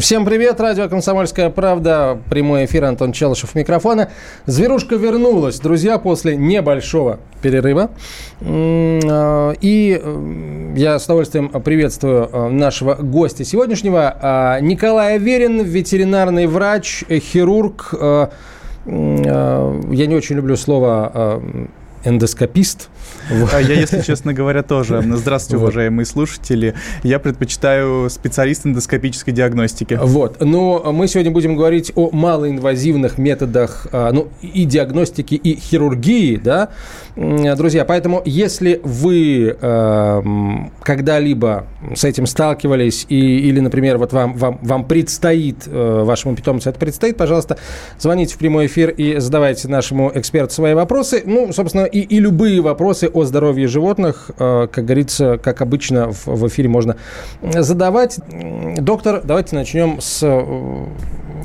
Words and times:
Всем 0.00 0.26
привет, 0.26 0.60
радио 0.60 0.86
«Комсомольская 0.86 1.48
правда», 1.48 2.18
прямой 2.28 2.66
эфир, 2.66 2.84
Антон 2.84 3.12
Челышев 3.12 3.54
микрофона. 3.54 4.10
Зверушка 4.44 4.96
вернулась, 4.96 5.60
друзья, 5.60 5.96
после 5.96 6.36
небольшого 6.36 7.20
перерыва. 7.40 7.90
А, 8.42 9.52
и 9.62 9.98
э, 9.98 10.72
я 10.76 10.98
с 10.98 11.06
удовольствием 11.06 11.48
приветствую 11.48 12.28
э, 12.30 12.48
нашего 12.50 12.96
гостя 12.96 13.46
сегодняшнего, 13.46 14.14
а, 14.20 14.60
Николай 14.60 15.16
Верин, 15.16 15.62
ветеринарный 15.62 16.46
врач, 16.46 17.04
хирург. 17.08 17.94
Э, 17.98 18.28
я 18.84 20.06
не 20.06 20.14
очень 20.14 20.36
люблю 20.36 20.56
слово 20.56 21.40
эндоскопист. 22.04 22.88
А 23.52 23.60
я, 23.60 23.74
если 23.74 24.00
честно 24.02 24.32
говоря, 24.32 24.62
тоже. 24.62 25.02
Здравствуйте, 25.16 25.62
уважаемые 25.62 26.06
слушатели. 26.06 26.74
Я 27.02 27.18
предпочитаю 27.18 28.08
специалист 28.10 28.66
эндоскопической 28.66 29.34
диагностики. 29.34 29.98
Вот. 30.00 30.40
Но 30.40 30.92
мы 30.92 31.08
сегодня 31.08 31.30
будем 31.30 31.56
говорить 31.56 31.92
о 31.94 32.10
малоинвазивных 32.10 33.18
методах 33.18 33.86
а, 33.92 34.12
ну, 34.12 34.28
и 34.40 34.64
диагностики, 34.64 35.34
и 35.34 35.58
хирургии, 35.58 36.36
да, 36.36 36.70
друзья. 37.16 37.84
Поэтому, 37.84 38.22
если 38.24 38.80
вы 38.82 39.56
э, 39.60 40.22
когда-либо 40.82 41.66
с 41.94 42.04
этим 42.04 42.26
сталкивались, 42.26 43.06
и, 43.08 43.48
или, 43.48 43.60
например, 43.60 43.98
вот 43.98 44.12
вам, 44.12 44.34
вам, 44.34 44.58
вам 44.62 44.84
предстоит, 44.84 45.64
э, 45.66 46.02
вашему 46.04 46.36
питомцу 46.36 46.70
это 46.70 46.78
предстоит, 46.78 47.16
пожалуйста, 47.16 47.58
звоните 47.98 48.34
в 48.34 48.38
прямой 48.38 48.66
эфир 48.66 48.90
и 48.90 49.18
задавайте 49.18 49.68
нашему 49.68 50.12
эксперту 50.14 50.54
свои 50.54 50.74
вопросы. 50.74 51.22
Ну, 51.24 51.52
собственно, 51.52 51.84
и, 51.90 52.00
и 52.00 52.20
любые 52.20 52.60
вопросы 52.60 53.10
о 53.12 53.24
здоровье 53.24 53.68
животных, 53.68 54.30
э, 54.38 54.68
как 54.70 54.84
говорится, 54.84 55.38
как 55.42 55.60
обычно 55.62 56.12
в, 56.12 56.26
в 56.26 56.48
эфире 56.48 56.68
можно 56.68 56.96
задавать. 57.42 58.18
Доктор, 58.78 59.22
давайте 59.24 59.56
начнем 59.56 60.00
с, 60.00 60.20
э, 60.22 60.86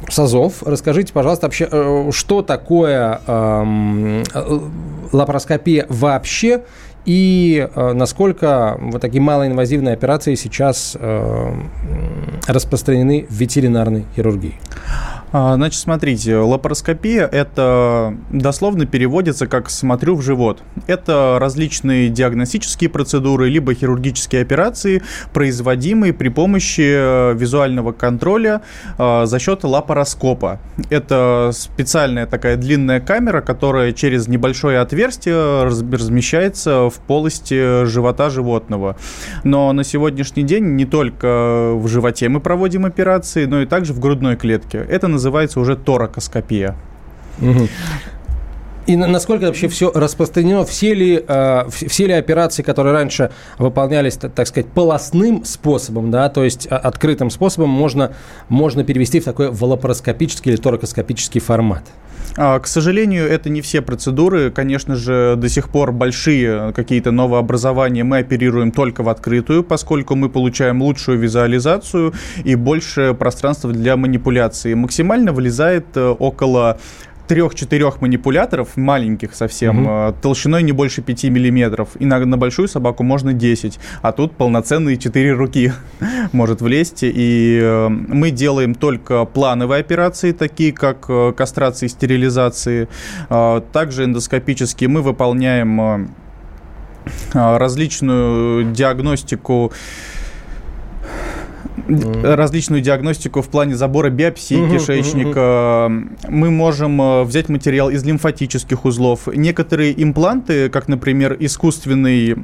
с 0.09 0.19
АЗОВ. 0.19 0.63
Расскажите, 0.63 1.13
пожалуйста, 1.13 1.47
вообще, 1.47 1.67
э, 1.71 2.09
что 2.11 2.41
такое 2.41 3.21
э, 3.25 4.23
лапароскопия 5.11 5.85
вообще 5.89 6.63
и 7.05 7.67
насколько 7.75 8.77
вот 8.79 9.01
такие 9.01 9.21
малоинвазивные 9.21 9.93
операции 9.93 10.35
сейчас 10.35 10.95
э, 10.97 11.53
распространены 12.47 13.25
в 13.29 13.33
ветеринарной 13.33 14.05
хирургии? 14.15 14.55
А, 15.35 15.55
значит, 15.55 15.81
смотрите, 15.81 16.37
лапароскопия– 16.37 17.25
это 17.31 18.15
дословно 18.29 18.85
переводится 18.85 19.47
как 19.47 19.71
«смотрю 19.71 20.15
в 20.15 20.21
живот». 20.21 20.61
Это 20.85 21.37
различные 21.39 22.09
диагностические 22.09 22.91
процедуры, 22.91 23.49
либо 23.49 23.73
хирургические 23.73 24.43
операции, 24.43 25.01
производимые 25.33 26.13
при 26.13 26.29
помощи 26.29 26.83
э, 26.85 27.33
визуального 27.33 27.93
контроля 27.93 28.61
э, 28.99 29.25
за 29.25 29.39
счет 29.39 29.63
лапароскопа. 29.63 30.59
Это 30.91 31.49
специальная 31.51 32.27
такая 32.27 32.55
длинная 32.55 32.99
камера, 32.99 33.41
которая 33.41 33.91
через 33.91 34.27
небольшое 34.27 34.77
отверстие 34.77 35.63
размещается 35.63 36.91
в 36.91 36.99
полости 37.07 37.85
живота 37.85 38.29
животного. 38.29 38.97
Но 39.43 39.73
на 39.73 39.83
сегодняшний 39.83 40.43
день 40.43 40.75
не 40.75 40.85
только 40.85 41.71
в 41.73 41.87
животе 41.87 42.29
мы 42.29 42.39
проводим 42.39 42.85
операции, 42.85 43.45
но 43.45 43.63
и 43.63 43.65
также 43.65 43.93
в 43.93 43.99
грудной 43.99 44.35
клетке. 44.35 44.77
Это 44.87 45.07
называется 45.07 45.22
называется 45.23 45.59
уже 45.59 45.75
торакоскопия. 45.77 46.75
Угу. 47.41 47.67
И 48.85 48.95
насколько 48.95 49.45
вообще 49.45 49.67
все 49.67 49.91
распространено? 49.91 50.65
Все 50.65 50.93
ли, 50.93 51.23
э, 51.25 51.63
все 51.69 52.07
ли 52.07 52.13
операции, 52.13 52.63
которые 52.63 52.93
раньше 52.93 53.31
выполнялись, 53.57 54.17
так 54.17 54.47
сказать, 54.47 54.67
полостным 54.67 55.45
способом, 55.45 56.11
да, 56.11 56.29
то 56.29 56.43
есть 56.43 56.67
а, 56.69 56.77
открытым 56.77 57.29
способом, 57.29 57.69
можно, 57.69 58.13
можно 58.49 58.83
перевести 58.83 59.19
в 59.19 59.23
такой 59.23 59.51
волопароскопический 59.51 60.51
или 60.51 60.59
торакоскопический 60.59 61.39
формат? 61.39 61.83
А, 62.35 62.59
к 62.59 62.67
сожалению, 62.67 63.29
это 63.29 63.49
не 63.49 63.61
все 63.61 63.81
процедуры. 63.81 64.49
Конечно 64.51 64.95
же, 64.95 65.35
до 65.37 65.49
сих 65.49 65.69
пор 65.69 65.91
большие 65.91 66.73
какие-то 66.73 67.11
новообразования 67.11 68.03
мы 68.03 68.19
оперируем 68.19 68.71
только 68.71 69.03
в 69.03 69.09
открытую, 69.09 69.63
поскольку 69.63 70.15
мы 70.15 70.29
получаем 70.29 70.81
лучшую 70.81 71.19
визуализацию 71.19 72.13
и 72.43 72.55
больше 72.55 73.13
пространства 73.13 73.71
для 73.71 73.97
манипуляции. 73.97 74.73
Максимально 74.73 75.31
вылезает 75.31 75.85
э, 75.95 76.07
около 76.07 76.79
трех-четырех 77.27 78.01
манипуляторов, 78.01 78.75
маленьких 78.75 79.33
совсем, 79.35 79.85
угу. 79.85 80.15
толщиной 80.21 80.63
не 80.63 80.71
больше 80.71 81.01
5 81.01 81.25
миллиметров. 81.25 81.89
И 81.99 82.05
на, 82.05 82.19
на 82.19 82.37
большую 82.37 82.67
собаку 82.67 83.03
можно 83.03 83.33
10. 83.33 83.79
А 84.01 84.11
тут 84.11 84.33
полноценные 84.33 84.97
4 84.97 85.33
руки 85.33 85.73
может 86.31 86.61
влезть. 86.61 87.03
И 87.03 87.59
э, 87.61 87.87
мы 87.89 88.31
делаем 88.31 88.75
только 88.75 89.25
плановые 89.25 89.79
операции, 89.79 90.31
такие 90.31 90.73
как 90.73 91.05
э, 91.07 91.33
кастрации, 91.35 91.87
стерилизации. 91.87 92.87
Также 93.71 94.05
эндоскопические 94.05 94.89
мы 94.89 95.01
выполняем 95.01 96.09
различную 97.33 98.71
диагностику 98.71 99.71
различную 102.23 102.81
диагностику 102.81 103.41
в 103.41 103.49
плане 103.49 103.75
забора 103.75 104.09
биопсии 104.09 104.55
угу, 104.55 104.73
кишечника. 104.73 105.87
Угу. 105.87 106.31
Мы 106.31 106.51
можем 106.51 107.01
э, 107.01 107.23
взять 107.23 107.49
материал 107.49 107.89
из 107.89 108.03
лимфатических 108.03 108.85
узлов. 108.85 109.27
Некоторые 109.27 110.01
импланты, 110.01 110.69
как, 110.69 110.87
например, 110.87 111.35
искусственный 111.39 112.35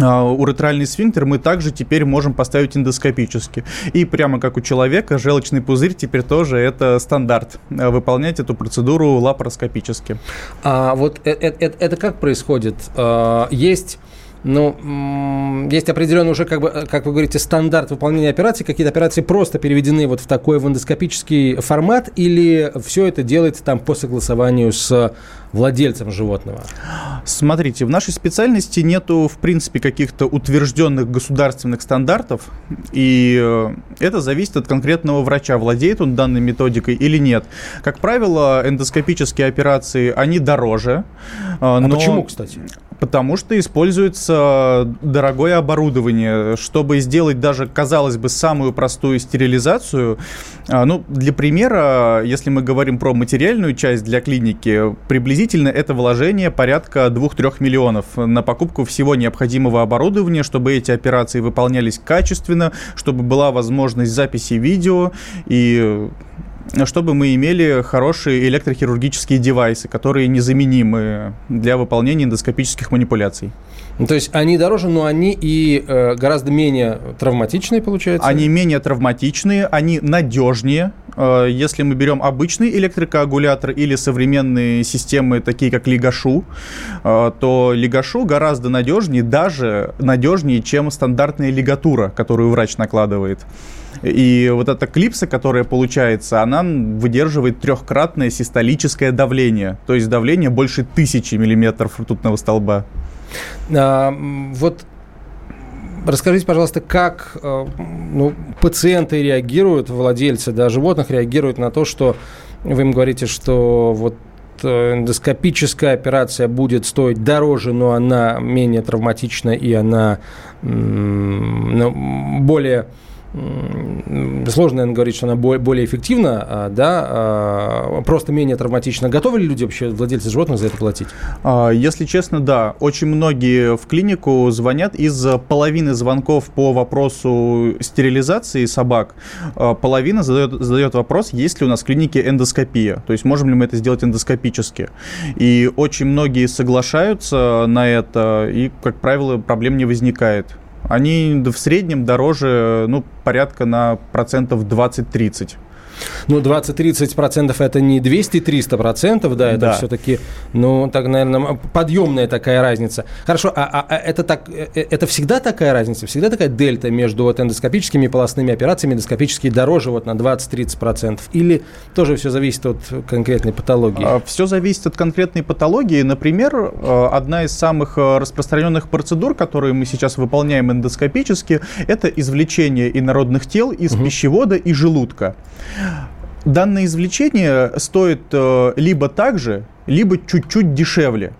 а, 0.00 0.24
уретральный 0.24 0.86
сфинктер 0.86 1.24
мы 1.24 1.38
также 1.38 1.70
теперь 1.70 2.04
можем 2.04 2.34
поставить 2.34 2.76
эндоскопически. 2.76 3.64
И 3.92 4.04
прямо 4.04 4.40
как 4.40 4.56
у 4.56 4.60
человека, 4.60 5.18
желчный 5.18 5.62
пузырь 5.62 5.94
теперь 5.94 6.22
тоже 6.22 6.58
это 6.58 6.98
стандарт. 6.98 7.60
Э, 7.70 7.90
выполнять 7.90 8.40
эту 8.40 8.54
процедуру 8.54 9.18
лапароскопически. 9.18 10.18
А 10.62 10.94
вот 10.94 11.20
это, 11.24 11.46
это, 11.46 11.76
это 11.78 11.96
как 11.96 12.18
происходит? 12.18 12.74
А, 12.96 13.48
есть 13.50 13.98
ну, 14.44 15.68
есть 15.70 15.88
определенный 15.88 16.30
уже, 16.30 16.44
как, 16.44 16.60
бы, 16.60 16.68
э, 16.68 16.86
как 16.86 17.06
вы 17.06 17.12
говорите, 17.12 17.38
стандарт 17.38 17.90
выполнения 17.90 18.28
операций. 18.28 18.64
Какие-то 18.64 18.90
операции 18.90 19.22
просто 19.22 19.58
переведены 19.58 20.06
вот 20.06 20.20
в 20.20 20.26
такой 20.26 20.58
в 20.58 20.68
эндоскопический 20.68 21.56
формат 21.56 22.10
или 22.16 22.70
все 22.84 23.06
это 23.06 23.22
делается 23.22 23.64
там 23.64 23.78
по 23.78 23.94
согласованию 23.94 24.72
с 24.72 25.14
владельцем 25.54 26.10
животного? 26.10 26.62
Смотрите, 27.24 27.86
в 27.86 27.90
нашей 27.90 28.12
специальности 28.12 28.80
нету, 28.80 29.28
в 29.32 29.38
принципе, 29.38 29.80
каких-то 29.80 30.26
утвержденных 30.26 31.10
государственных 31.10 31.80
стандартов, 31.80 32.50
и 32.92 33.38
э, 33.40 33.74
это 34.00 34.20
зависит 34.20 34.56
от 34.56 34.68
конкретного 34.68 35.22
врача, 35.22 35.56
владеет 35.56 36.00
он 36.00 36.16
данной 36.16 36.40
методикой 36.40 36.96
или 36.96 37.18
нет. 37.18 37.44
Как 37.82 37.98
правило, 38.00 38.62
эндоскопические 38.66 39.46
операции, 39.46 40.12
они 40.14 40.38
дороже. 40.38 41.04
Э, 41.54 41.56
а 41.60 41.80
но... 41.80 41.94
почему, 41.94 42.24
кстати? 42.24 42.60
Потому 43.00 43.36
что 43.36 43.58
используется 43.58 44.33
дорогое 45.02 45.56
оборудование. 45.56 46.56
Чтобы 46.56 47.00
сделать 47.00 47.40
даже, 47.40 47.66
казалось 47.66 48.16
бы, 48.16 48.28
самую 48.28 48.72
простую 48.72 49.18
стерилизацию, 49.18 50.18
а, 50.68 50.84
ну, 50.84 51.04
для 51.08 51.32
примера, 51.32 52.22
если 52.24 52.50
мы 52.50 52.62
говорим 52.62 52.98
про 52.98 53.14
материальную 53.14 53.74
часть 53.74 54.04
для 54.04 54.20
клиники, 54.20 54.94
приблизительно 55.08 55.68
это 55.68 55.94
вложение 55.94 56.50
порядка 56.50 57.06
2-3 57.06 57.56
миллионов 57.60 58.16
на 58.16 58.42
покупку 58.42 58.84
всего 58.84 59.14
необходимого 59.14 59.82
оборудования, 59.82 60.42
чтобы 60.42 60.74
эти 60.74 60.90
операции 60.90 61.40
выполнялись 61.40 62.00
качественно, 62.04 62.72
чтобы 62.96 63.22
была 63.22 63.50
возможность 63.50 64.12
записи 64.12 64.54
видео 64.54 65.12
и 65.46 66.08
чтобы 66.84 67.14
мы 67.14 67.34
имели 67.34 67.82
хорошие 67.82 68.48
электрохирургические 68.48 69.38
девайсы, 69.38 69.88
которые 69.88 70.28
незаменимы 70.28 71.34
для 71.48 71.76
выполнения 71.76 72.24
эндоскопических 72.24 72.90
манипуляций. 72.90 73.52
Ну, 73.98 74.06
то 74.06 74.14
есть 74.14 74.30
они 74.32 74.58
дороже, 74.58 74.88
но 74.88 75.04
они 75.04 75.36
и 75.40 75.84
э, 75.86 76.14
гораздо 76.16 76.50
менее 76.50 76.98
травматичные, 77.18 77.80
получается? 77.80 78.26
Они 78.26 78.48
менее 78.48 78.80
травматичные, 78.80 79.66
они 79.66 80.00
надежнее. 80.00 80.92
Э, 81.16 81.46
если 81.48 81.84
мы 81.84 81.94
берем 81.94 82.20
обычный 82.20 82.70
электрокоагулятор 82.70 83.70
или 83.70 83.94
современные 83.94 84.82
системы, 84.82 85.40
такие 85.40 85.70
как 85.70 85.86
Лигашу, 85.86 86.44
э, 87.04 87.32
то 87.38 87.72
Лигашу 87.72 88.24
гораздо 88.24 88.68
надежнее, 88.68 89.22
даже 89.22 89.94
надежнее, 90.00 90.60
чем 90.60 90.90
стандартная 90.90 91.50
лигатура, 91.50 92.12
которую 92.16 92.50
врач 92.50 92.76
накладывает. 92.78 93.40
И 94.02 94.50
вот 94.52 94.68
эта 94.68 94.88
клипса, 94.88 95.28
которая 95.28 95.62
получается, 95.62 96.42
она 96.42 96.62
выдерживает 96.64 97.60
трехкратное 97.60 98.30
систолическое 98.30 99.12
давление, 99.12 99.78
то 99.86 99.94
есть 99.94 100.08
давление 100.08 100.50
больше 100.50 100.84
тысячи 100.84 101.36
миллиметров 101.36 102.00
ртутного 102.00 102.34
столба. 102.34 102.84
А, 103.74 104.14
вот 104.54 104.84
Расскажите, 106.06 106.44
пожалуйста, 106.44 106.82
как 106.82 107.38
э, 107.42 107.66
ну, 108.12 108.34
пациенты 108.60 109.22
реагируют, 109.22 109.88
владельцы 109.88 110.52
да, 110.52 110.68
животных 110.68 111.10
реагируют 111.10 111.56
на 111.56 111.70
то, 111.70 111.86
что 111.86 112.14
вы 112.62 112.82
им 112.82 112.92
говорите, 112.92 113.24
что 113.24 113.94
вот 113.94 114.14
э, 114.62 114.92
эндоскопическая 114.92 115.94
операция 115.94 116.46
будет 116.46 116.84
стоить 116.84 117.24
дороже, 117.24 117.72
но 117.72 117.92
она 117.92 118.38
менее 118.38 118.82
травматична 118.82 119.50
и 119.50 119.72
она 119.72 120.18
ну, 120.60 122.40
более 122.40 122.86
сложно, 123.34 124.76
наверное, 124.76 124.94
говорить, 124.94 125.16
что 125.16 125.26
она 125.26 125.36
более 125.36 125.84
эффективна, 125.84 126.46
а, 126.48 126.68
да, 126.68 127.06
а, 127.08 128.02
просто 128.02 128.32
менее 128.32 128.56
травматична. 128.56 129.08
Готовы 129.08 129.40
ли 129.40 129.48
люди 129.48 129.64
вообще, 129.64 129.88
владельцы 129.88 130.30
животных, 130.30 130.58
за 130.58 130.66
это 130.66 130.76
платить? 130.76 131.08
А, 131.42 131.70
если 131.70 132.04
честно, 132.04 132.40
да. 132.40 132.76
Очень 132.80 133.08
многие 133.08 133.76
в 133.76 133.86
клинику 133.86 134.48
звонят 134.50 134.94
из 134.94 135.26
половины 135.48 135.94
звонков 135.94 136.46
по 136.50 136.72
вопросу 136.72 137.74
стерилизации 137.80 138.66
собак. 138.66 139.14
Половина 139.54 140.22
задает, 140.22 140.52
задает 140.62 140.94
вопрос, 140.94 141.32
есть 141.32 141.60
ли 141.60 141.66
у 141.66 141.68
нас 141.70 141.82
в 141.82 141.84
клинике 141.84 142.26
эндоскопия, 142.28 143.02
то 143.06 143.12
есть 143.12 143.24
можем 143.24 143.48
ли 143.48 143.54
мы 143.54 143.64
это 143.64 143.76
сделать 143.76 144.04
эндоскопически. 144.04 144.90
И 145.36 145.70
очень 145.76 146.06
многие 146.06 146.46
соглашаются 146.46 147.64
на 147.66 147.88
это, 147.88 148.48
и, 148.50 148.70
как 148.82 148.96
правило, 148.96 149.38
проблем 149.38 149.76
не 149.76 149.84
возникает. 149.84 150.46
Они 150.88 151.42
в 151.44 151.56
среднем 151.56 152.04
дороже, 152.04 152.86
ну, 152.88 153.04
порядка 153.24 153.64
на 153.64 153.96
процентов 154.12 154.64
20-30. 154.64 155.56
Ну, 156.28 156.40
20-30% 156.40 157.54
это 157.58 157.80
не 157.80 158.00
200-300 158.00 158.76
процентов, 158.76 159.36
да, 159.36 159.50
это 159.50 159.60
да. 159.60 159.72
все-таки, 159.74 160.18
ну, 160.52 160.90
так, 160.90 161.06
наверное, 161.06 161.58
подъемная 161.72 162.26
такая 162.26 162.62
разница. 162.62 163.04
Хорошо, 163.26 163.52
а, 163.54 163.64
а, 163.64 163.86
а 163.88 163.96
это, 163.96 164.24
так, 164.24 164.48
э, 164.48 164.68
э, 164.74 164.86
это 164.90 165.06
всегда 165.06 165.40
такая 165.40 165.72
разница, 165.72 166.06
всегда 166.06 166.30
такая 166.30 166.48
дельта 166.48 166.90
между 166.90 167.24
вот 167.24 167.40
эндоскопическими 167.40 168.06
и 168.06 168.08
полостными 168.08 168.52
операциями, 168.52 168.94
эндоскопические 168.94 169.52
дороже 169.52 169.90
вот 169.90 170.06
на 170.06 170.12
20-30 170.12 170.78
процентов? 170.78 171.28
Или 171.32 171.62
тоже 171.94 172.16
все 172.16 172.30
зависит 172.30 172.66
от 172.66 172.78
конкретной 173.08 173.52
патологии? 173.52 174.04
А, 174.04 174.22
все 174.24 174.46
зависит 174.46 174.86
от 174.86 174.96
конкретной 174.96 175.42
патологии. 175.42 176.02
Например, 176.02 176.54
э, 176.54 177.08
одна 177.12 177.44
из 177.44 177.52
самых 177.52 177.96
распространенных 177.96 178.88
процедур, 178.88 179.34
которые 179.34 179.72
мы 179.72 179.84
сейчас 179.86 180.16
выполняем 180.16 180.70
эндоскопически, 180.72 181.60
это 181.86 182.08
извлечение 182.08 182.96
инородных 182.98 183.46
тел 183.46 183.70
из 183.70 183.94
угу. 183.94 184.04
пищевода 184.04 184.56
и 184.56 184.72
желудка. 184.72 185.36
Данное 186.44 186.84
извлечение 186.84 187.72
стоит 187.78 188.22
э, 188.32 188.72
либо 188.76 189.08
так 189.08 189.38
же, 189.38 189.64
либо 189.86 190.18
чуть-чуть 190.18 190.74
дешевле. 190.74 191.32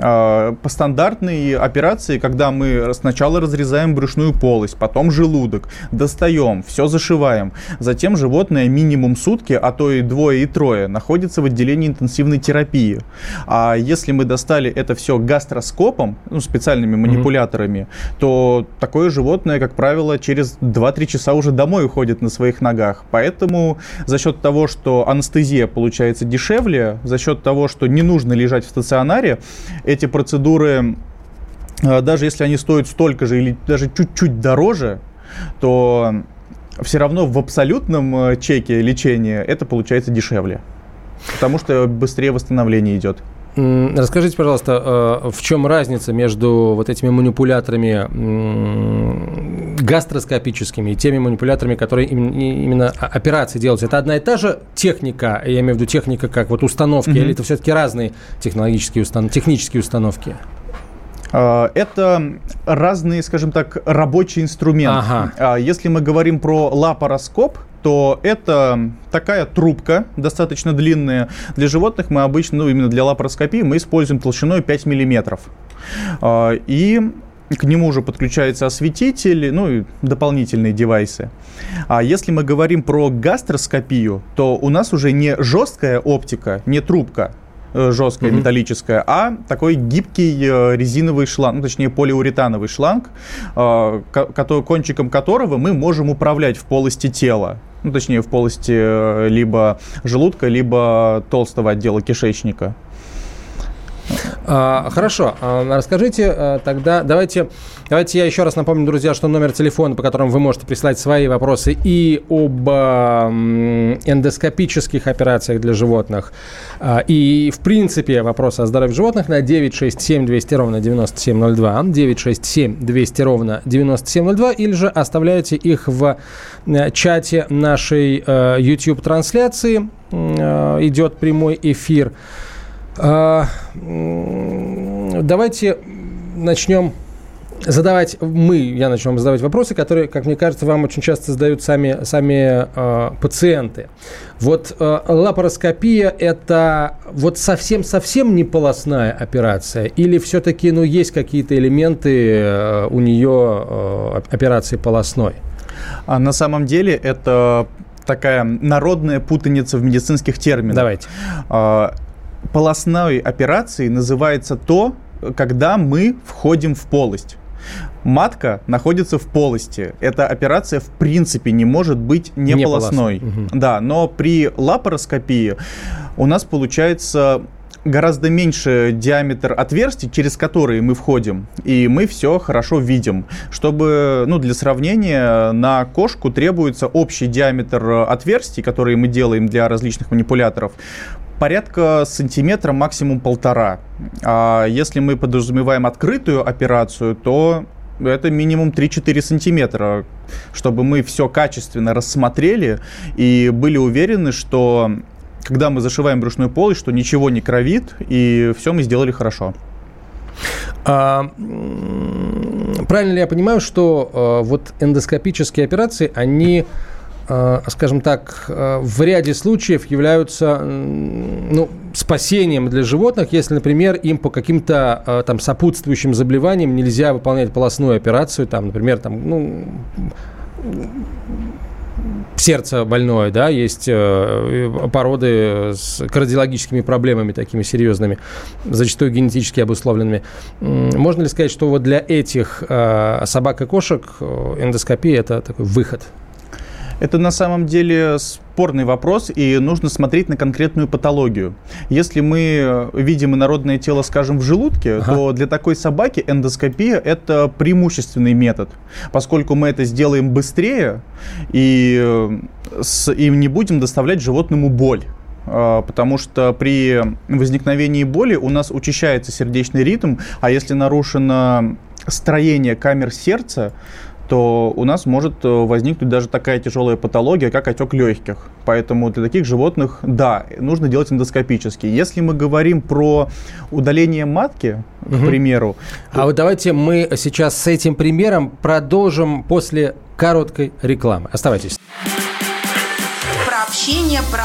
А, 0.00 0.54
по 0.62 0.68
стандартной 0.68 1.54
операции, 1.54 2.18
когда 2.18 2.50
мы 2.50 2.92
сначала 2.94 3.40
разрезаем 3.40 3.94
брюшную 3.94 4.32
полость, 4.32 4.76
потом 4.76 5.10
желудок, 5.10 5.68
достаем, 5.90 6.62
все 6.62 6.86
зашиваем. 6.86 7.52
Затем 7.78 8.16
животное 8.16 8.68
минимум 8.68 9.16
сутки, 9.16 9.52
а 9.52 9.72
то 9.72 9.90
и 9.90 10.02
двое 10.02 10.42
и 10.42 10.46
трое, 10.46 10.88
находится 10.88 11.42
в 11.42 11.46
отделении 11.46 11.88
интенсивной 11.88 12.38
терапии. 12.38 13.00
А 13.46 13.74
если 13.74 14.12
мы 14.12 14.24
достали 14.24 14.70
это 14.70 14.94
все 14.94 15.18
гастроскопом, 15.18 16.16
ну, 16.30 16.40
специальными 16.40 16.96
манипуляторами, 16.96 17.80
mm-hmm. 17.80 18.18
то 18.18 18.66
такое 18.80 19.10
животное, 19.10 19.60
как 19.60 19.74
правило, 19.74 20.18
через 20.18 20.58
2-3 20.60 21.06
часа 21.06 21.34
уже 21.34 21.52
домой 21.52 21.84
уходит 21.84 22.22
на 22.22 22.28
своих 22.28 22.60
ногах. 22.60 23.04
Поэтому 23.10 23.78
за 24.06 24.18
счет 24.18 24.40
того, 24.40 24.66
что 24.66 25.08
анестезия 25.08 25.66
получается 25.66 26.24
дешевле, 26.24 26.98
за 27.04 27.18
счет 27.18 27.42
того, 27.42 27.68
что 27.68 27.86
не 27.86 28.02
нужно 28.02 28.32
лежать 28.32 28.64
в 28.64 28.68
стационаре, 28.68 29.38
эти 29.84 30.06
процедуры, 30.06 30.96
э, 31.82 32.00
даже 32.02 32.24
если 32.24 32.44
они 32.44 32.56
стоят 32.56 32.86
столько 32.86 33.26
же 33.26 33.38
или 33.38 33.56
даже 33.66 33.90
чуть-чуть 33.94 34.40
дороже, 34.40 35.00
то 35.60 36.14
все 36.80 36.98
равно 36.98 37.26
в 37.26 37.38
абсолютном 37.38 38.16
э, 38.16 38.36
чеке 38.36 38.80
лечения 38.80 39.42
это 39.42 39.66
получается 39.66 40.10
дешевле. 40.10 40.60
Потому 41.34 41.58
что 41.58 41.86
быстрее 41.86 42.32
восстановление 42.32 42.96
идет. 42.96 43.22
Расскажите, 43.54 44.36
пожалуйста, 44.36 45.20
э, 45.24 45.30
в 45.30 45.42
чем 45.42 45.66
разница 45.66 46.12
между 46.12 46.72
вот 46.74 46.88
этими 46.88 47.10
манипуляторами 47.10 48.08
гастроскопическими 49.82 50.92
и 50.92 50.94
теми 50.94 51.18
манипуляторами, 51.18 51.74
которые 51.74 52.08
именно 52.08 52.88
операции 52.98 53.58
делаются? 53.58 53.86
Это 53.86 53.98
одна 53.98 54.16
и 54.16 54.20
та 54.20 54.38
же 54.38 54.60
техника, 54.74 55.42
я 55.44 55.60
имею 55.60 55.74
в 55.74 55.76
виду 55.76 55.84
техника 55.86 56.28
как 56.28 56.48
вот 56.48 56.62
установки, 56.62 57.10
mm-hmm. 57.10 57.18
или 57.18 57.32
это 57.32 57.42
все-таки 57.42 57.72
разные 57.72 58.12
технологические 58.40 59.02
установ... 59.02 59.30
технические 59.32 59.80
установки? 59.80 60.34
А, 61.32 61.70
это 61.74 62.34
разные, 62.64 63.22
скажем 63.22 63.52
так, 63.52 63.82
рабочие 63.84 64.44
инструменты. 64.44 64.98
Ага. 64.98 65.32
А, 65.38 65.56
если 65.56 65.88
мы 65.88 66.00
говорим 66.00 66.40
про 66.40 66.68
лапароскоп, 66.68 67.58
то 67.82 68.20
это 68.22 68.90
такая 69.10 69.46
трубка, 69.46 70.06
достаточно 70.16 70.72
длинная. 70.72 71.28
Для 71.56 71.68
животных 71.68 72.10
мы 72.10 72.22
обычно, 72.22 72.58
ну 72.58 72.68
именно 72.68 72.88
для 72.88 73.04
лапароскопии, 73.04 73.62
мы 73.62 73.76
используем 73.76 74.20
толщиной 74.20 74.62
5 74.62 74.86
миллиметров. 74.86 75.40
А, 76.20 76.52
и 76.66 77.00
к 77.56 77.64
нему 77.64 77.86
уже 77.86 78.02
подключается 78.02 78.66
осветитель, 78.66 79.52
ну 79.52 79.70
и 79.70 79.84
дополнительные 80.00 80.72
девайсы. 80.72 81.30
А 81.88 82.02
если 82.02 82.32
мы 82.32 82.44
говорим 82.44 82.82
про 82.82 83.10
гастроскопию, 83.10 84.22
то 84.36 84.56
у 84.56 84.68
нас 84.68 84.92
уже 84.92 85.12
не 85.12 85.36
жесткая 85.42 86.00
оптика, 86.00 86.62
не 86.66 86.80
трубка, 86.80 87.34
э, 87.72 87.90
жесткая, 87.92 88.30
mm-hmm. 88.30 88.36
металлическая, 88.36 89.04
а 89.06 89.36
такой 89.48 89.74
гибкий 89.74 90.36
э, 90.42 90.76
резиновый 90.76 91.26
шланг, 91.26 91.56
ну, 91.56 91.62
точнее 91.62 91.90
полиуретановый 91.90 92.68
шланг, 92.68 93.10
э, 93.56 94.02
кончиком 94.66 95.10
которого 95.10 95.56
мы 95.58 95.72
можем 95.72 96.10
управлять 96.10 96.56
в 96.56 96.64
полости 96.64 97.08
тела 97.08 97.58
ну, 97.82 97.90
точнее, 97.90 98.22
в 98.22 98.28
полости 98.28 99.28
либо 99.28 99.80
желудка, 100.04 100.46
либо 100.46 101.24
толстого 101.30 101.72
отдела 101.72 102.00
кишечника. 102.00 102.76
А, 104.44 104.88
хорошо, 104.90 105.34
а, 105.40 105.76
расскажите 105.76 106.30
а, 106.30 106.58
тогда, 106.58 107.02
давайте, 107.02 107.48
давайте 107.88 108.18
я 108.18 108.24
еще 108.24 108.42
раз 108.42 108.56
напомню, 108.56 108.86
друзья, 108.86 109.14
что 109.14 109.28
номер 109.28 109.52
телефона, 109.52 109.94
по 109.94 110.02
которому 110.02 110.30
вы 110.30 110.40
можете 110.40 110.66
присылать 110.66 110.98
свои 110.98 111.28
вопросы 111.28 111.76
и 111.84 112.24
об 112.28 112.68
эндоскопических 114.04 115.06
операциях 115.06 115.60
для 115.60 115.72
животных, 115.72 116.32
и, 117.06 117.52
в 117.54 117.60
принципе, 117.60 118.22
вопросы 118.22 118.60
о 118.60 118.66
здоровье 118.66 118.94
животных 118.94 119.28
на 119.28 119.40
967 119.40 120.26
200 120.26 120.54
ровно 120.54 120.80
9702, 120.80 121.82
967 121.84 122.76
200 122.80 123.22
ровно 123.22 123.62
9702, 123.64 124.52
или 124.52 124.72
же 124.72 124.88
оставляйте 124.88 125.56
их 125.56 125.88
в 125.88 126.16
э, 126.66 126.90
чате 126.90 127.46
нашей 127.48 128.22
э, 128.26 128.56
YouTube-трансляции, 128.60 129.88
э, 130.10 130.78
идет 130.82 131.16
прямой 131.18 131.58
эфир. 131.62 132.12
А, 132.98 133.46
давайте 135.22 135.78
начнем 136.36 136.92
задавать, 137.64 138.16
мы, 138.20 138.56
я 138.56 138.88
начнем 138.88 139.18
задавать 139.18 139.40
вопросы, 139.40 139.74
которые, 139.74 140.08
как 140.08 140.26
мне 140.26 140.36
кажется, 140.36 140.66
вам 140.66 140.84
очень 140.84 141.02
часто 141.02 141.32
задают 141.32 141.62
сами, 141.62 142.04
сами 142.04 142.66
э, 142.74 143.10
пациенты. 143.20 143.88
Вот 144.40 144.74
э, 144.78 145.00
лапароскопия– 145.06 146.14
это 146.18 146.96
вот 147.12 147.38
совсем-совсем 147.38 148.34
не 148.34 148.44
полостная 148.44 149.12
операция? 149.12 149.84
Или 149.84 150.18
все-таки 150.18 150.72
ну, 150.72 150.82
есть 150.82 151.12
какие-то 151.12 151.54
элементы 151.56 152.32
э, 152.32 152.86
у 152.90 153.00
нее 153.00 153.64
э, 153.68 154.22
операции 154.32 154.76
полостной? 154.76 155.34
А 156.06 156.18
на 156.18 156.32
самом 156.32 156.66
деле 156.66 156.94
это 156.94 157.68
такая 158.04 158.42
народная 158.42 159.20
путаница 159.20 159.78
в 159.78 159.84
медицинских 159.84 160.38
терминах. 160.38 160.74
Давайте. 160.74 161.06
Полостной 162.52 163.18
операцией 163.18 163.88
называется 163.88 164.56
то, 164.56 164.94
когда 165.36 165.78
мы 165.78 166.16
входим 166.24 166.74
в 166.74 166.82
полость. 166.82 167.36
Матка 168.04 168.60
находится 168.66 169.18
в 169.18 169.26
полости. 169.26 169.94
Эта 170.00 170.26
операция 170.26 170.80
в 170.80 170.86
принципе 170.86 171.52
не 171.52 171.64
может 171.64 171.98
быть 171.98 172.32
не, 172.36 172.54
не 172.54 172.64
полостной. 172.64 173.18
Угу. 173.18 173.48
Да, 173.52 173.80
но 173.80 174.08
при 174.08 174.50
лапароскопии 174.56 175.56
у 176.16 176.26
нас 176.26 176.44
получается 176.44 177.42
гораздо 177.84 178.30
меньше 178.30 178.92
диаметр 178.92 179.54
отверстий, 179.56 180.08
через 180.10 180.36
которые 180.36 180.82
мы 180.82 180.94
входим, 180.94 181.46
и 181.64 181.88
мы 181.88 182.06
все 182.06 182.38
хорошо 182.38 182.78
видим. 182.78 183.26
Чтобы, 183.50 184.24
ну, 184.26 184.38
для 184.38 184.54
сравнения, 184.54 185.52
на 185.52 185.84
кошку 185.84 186.30
требуется 186.30 186.86
общий 186.86 187.26
диаметр 187.26 188.06
отверстий, 188.08 188.62
которые 188.62 188.96
мы 188.96 189.08
делаем 189.08 189.48
для 189.48 189.68
различных 189.68 190.10
манипуляторов, 190.10 190.72
порядка 191.42 192.04
сантиметра, 192.06 192.70
максимум 192.70 193.18
полтора. 193.18 193.80
А 194.22 194.64
если 194.66 195.00
мы 195.00 195.16
подразумеваем 195.16 195.86
открытую 195.86 196.48
операцию, 196.48 197.16
то 197.16 197.64
это 197.98 198.30
минимум 198.30 198.68
3-4 198.68 199.20
сантиметра, 199.20 200.04
чтобы 200.52 200.84
мы 200.84 201.02
все 201.02 201.28
качественно 201.28 201.94
рассмотрели 201.94 202.78
и 203.16 203.50
были 203.52 203.76
уверены, 203.76 204.30
что 204.30 204.92
когда 205.42 205.68
мы 205.68 205.80
зашиваем 205.80 206.20
брюшной 206.20 206.48
полость, 206.48 206.78
что 206.78 206.92
ничего 206.92 207.28
не 207.28 207.40
кровит, 207.40 207.96
и 208.08 208.52
все 208.56 208.72
мы 208.72 208.84
сделали 208.84 209.10
хорошо. 209.10 209.52
А, 210.84 211.28
правильно 212.86 213.14
ли 213.14 213.18
я 213.18 213.26
понимаю, 213.26 213.60
что 213.60 214.10
а, 214.14 214.42
вот 214.44 214.74
эндоскопические 214.78 215.66
операции, 215.66 216.08
они 216.14 216.66
скажем 217.26 218.00
так, 218.00 218.44
а, 218.48 218.80
в 218.80 219.00
ряде 219.00 219.34
случаев 219.34 219.86
являются 219.86 220.58
ну, 220.58 221.68
спасением 221.94 222.68
для 222.68 222.82
животных, 222.82 223.32
если, 223.32 223.54
например, 223.54 223.94
им 223.96 224.18
по 224.18 224.30
каким-то 224.30 225.02
а, 225.06 225.22
там 225.22 225.38
сопутствующим 225.38 226.14
заболеваниям 226.14 226.74
нельзя 226.74 227.12
выполнять 227.12 227.52
полостную 227.52 227.96
операцию, 227.96 228.46
там, 228.46 228.66
например, 228.66 228.98
там, 228.98 229.28
ну, 229.28 229.64
сердце 232.36 232.84
больное, 232.84 233.30
да, 233.30 233.48
есть 233.48 233.84
э, 233.86 234.88
породы 234.92 235.72
с 235.74 236.04
кардиологическими 236.08 236.80
проблемами 236.80 237.32
такими 237.32 237.62
серьезными, 237.62 238.18
зачастую 238.64 239.12
генетически 239.12 239.60
обусловленными. 239.60 240.22
Можно 240.60 241.22
ли 241.22 241.28
сказать, 241.28 241.52
что 241.52 241.68
вот 241.68 241.82
для 241.82 242.04
этих 242.06 242.64
э, 242.68 243.22
собак 243.26 243.62
и 243.62 243.66
кошек 243.66 244.04
э, 244.20 244.56
эндоскопия– 244.58 245.20
это 245.20 245.40
такой 245.40 245.66
выход– 245.66 246.02
это 247.02 247.18
на 247.18 247.32
самом 247.32 247.66
деле 247.66 248.16
спорный 248.20 248.84
вопрос, 248.84 249.32
и 249.34 249.58
нужно 249.58 249.88
смотреть 249.88 250.28
на 250.28 250.36
конкретную 250.36 250.86
патологию. 250.86 251.56
Если 251.88 252.20
мы 252.20 252.90
видим 252.92 253.34
инородное 253.34 253.78
тело, 253.78 254.02
скажем, 254.02 254.38
в 254.38 254.42
желудке, 254.42 254.98
ага. 254.98 255.12
то 255.12 255.32
для 255.32 255.48
такой 255.48 255.74
собаки 255.74 256.22
эндоскопия– 256.24 256.98
это 257.04 257.48
преимущественный 257.48 258.34
метод, 258.34 258.68
поскольку 259.10 259.56
мы 259.56 259.70
это 259.70 259.82
сделаем 259.82 260.30
быстрее 260.30 261.02
и, 261.52 262.00
э, 262.00 262.38
с, 262.80 263.12
и 263.12 263.30
не 263.30 263.48
будем 263.48 263.80
доставлять 263.80 264.20
животному 264.20 264.70
боль 264.70 265.02
а, 265.44 265.82
потому 265.82 266.18
что 266.18 266.52
при 266.52 267.00
возникновении 267.26 268.04
боли 268.04 268.36
у 268.36 268.48
нас 268.48 268.70
учащается 268.70 269.32
сердечный 269.32 269.82
ритм, 269.82 270.18
а 270.40 270.52
если 270.52 270.74
нарушено 270.74 271.76
строение 272.06 272.76
камер 272.76 273.12
сердца, 273.12 273.72
то 274.32 274.72
у 274.74 274.84
нас 274.84 275.04
может 275.04 275.44
э, 275.44 275.46
возникнуть 275.46 276.08
даже 276.08 276.26
такая 276.26 276.58
тяжелая 276.58 276.96
патология, 276.96 277.50
как 277.50 277.68
отек 277.68 277.92
легких. 277.92 278.38
Поэтому 278.64 279.10
для 279.10 279.24
таких 279.24 279.44
животных, 279.44 279.98
да, 280.00 280.46
нужно 280.58 280.88
делать 280.88 281.12
эндоскопически. 281.12 281.84
Если 281.84 282.22
мы 282.22 282.32
говорим 282.32 282.80
про 282.80 283.28
удаление 283.70 284.24
матки, 284.24 284.82
угу. 285.04 285.16
к 285.16 285.26
примеру... 285.26 285.76
А 286.12 286.24
вот 286.24 286.34
давайте 286.34 286.72
мы 286.72 287.10
сейчас 287.16 287.54
с 287.58 287.66
этим 287.66 287.94
примером 287.94 288.48
продолжим 288.48 289.42
после 289.42 289.96
короткой 290.16 290.72
рекламы. 290.80 291.28
Оставайтесь 291.30 291.78
общение, 293.72 294.20
про 294.30 294.44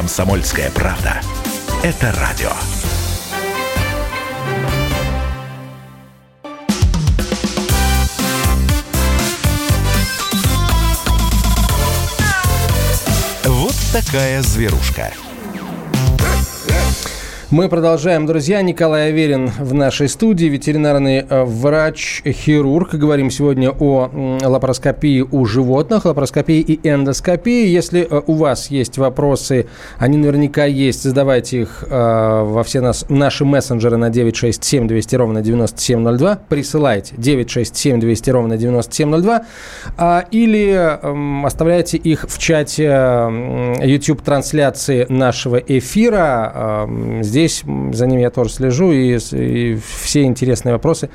Комсомольская 0.00 0.70
правда. 0.70 1.20
Это 1.82 2.10
радио. 2.12 2.48
Вот 13.44 13.74
такая 13.92 14.40
зверушка. 14.40 15.12
Мы 17.50 17.68
продолжаем, 17.68 18.26
друзья. 18.26 18.62
Николай 18.62 19.08
Аверин 19.08 19.48
в 19.48 19.74
нашей 19.74 20.08
студии, 20.08 20.46
ветеринарный 20.46 21.26
э, 21.28 21.42
врач-хирург. 21.42 22.94
Говорим 22.94 23.28
сегодня 23.32 23.72
о 23.72 24.38
лапароскопии 24.40 25.22
у 25.28 25.44
животных, 25.46 26.04
лапароскопии 26.04 26.60
и 26.60 26.78
эндоскопии. 26.88 27.66
Если 27.66 28.06
э, 28.08 28.22
у 28.28 28.34
вас 28.34 28.70
есть 28.70 28.98
вопросы, 28.98 29.66
они 29.98 30.16
наверняка 30.16 30.64
есть, 30.64 31.02
задавайте 31.02 31.62
их 31.62 31.82
э, 31.90 31.90
во 31.90 32.62
все 32.62 32.80
нас, 32.80 33.04
наши 33.08 33.44
мессенджеры 33.44 33.96
на 33.96 34.10
967 34.10 34.86
200 34.86 35.16
ровно 35.16 35.42
9702. 35.42 36.38
Присылайте 36.48 37.16
967 37.16 37.98
200 37.98 38.30
ровно 38.30 38.56
9702. 38.58 39.44
А, 39.98 40.24
или 40.30 40.70
эм, 41.02 41.44
оставляйте 41.44 41.96
их 41.96 42.26
в 42.28 42.38
чате 42.38 42.84
YouTube-трансляции 43.82 45.06
нашего 45.08 45.56
эфира. 45.56 46.86
Эм, 46.86 47.24
здесь 47.24 47.39
здесь 47.40 47.64
за 47.92 48.06
ним 48.06 48.20
я 48.20 48.30
тоже 48.30 48.50
слежу, 48.50 48.92
и, 48.92 49.18
и 49.32 49.78
все 49.96 50.24
интересные 50.24 50.74
вопросы 50.74 51.10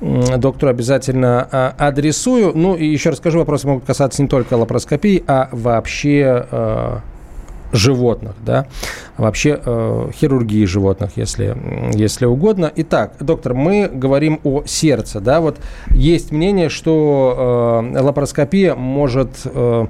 доктору 0.00 0.70
обязательно 0.70 1.48
а, 1.50 1.74
адресую. 1.78 2.52
Ну, 2.54 2.74
и 2.74 2.86
еще 2.86 3.10
расскажу, 3.10 3.38
вопросы 3.38 3.66
могут 3.66 3.84
касаться 3.84 4.22
не 4.22 4.28
только 4.28 4.54
лапароскопии, 4.54 5.22
а 5.26 5.48
вообще 5.52 6.46
э, 6.50 6.98
животных, 7.72 8.34
да, 8.44 8.66
вообще 9.16 9.58
э, 9.64 10.10
хирургии 10.14 10.64
животных, 10.64 11.12
если, 11.16 11.56
если 11.94 12.26
угодно. 12.26 12.70
Итак, 12.76 13.14
доктор, 13.20 13.54
мы 13.54 13.88
говорим 13.92 14.40
о 14.44 14.64
сердце, 14.66 15.20
да, 15.20 15.40
вот 15.40 15.58
есть 15.90 16.32
мнение, 16.32 16.68
что 16.68 17.82
э, 17.94 18.00
лапароскопия 18.00 18.74
может 18.74 19.30
э, 19.44 19.86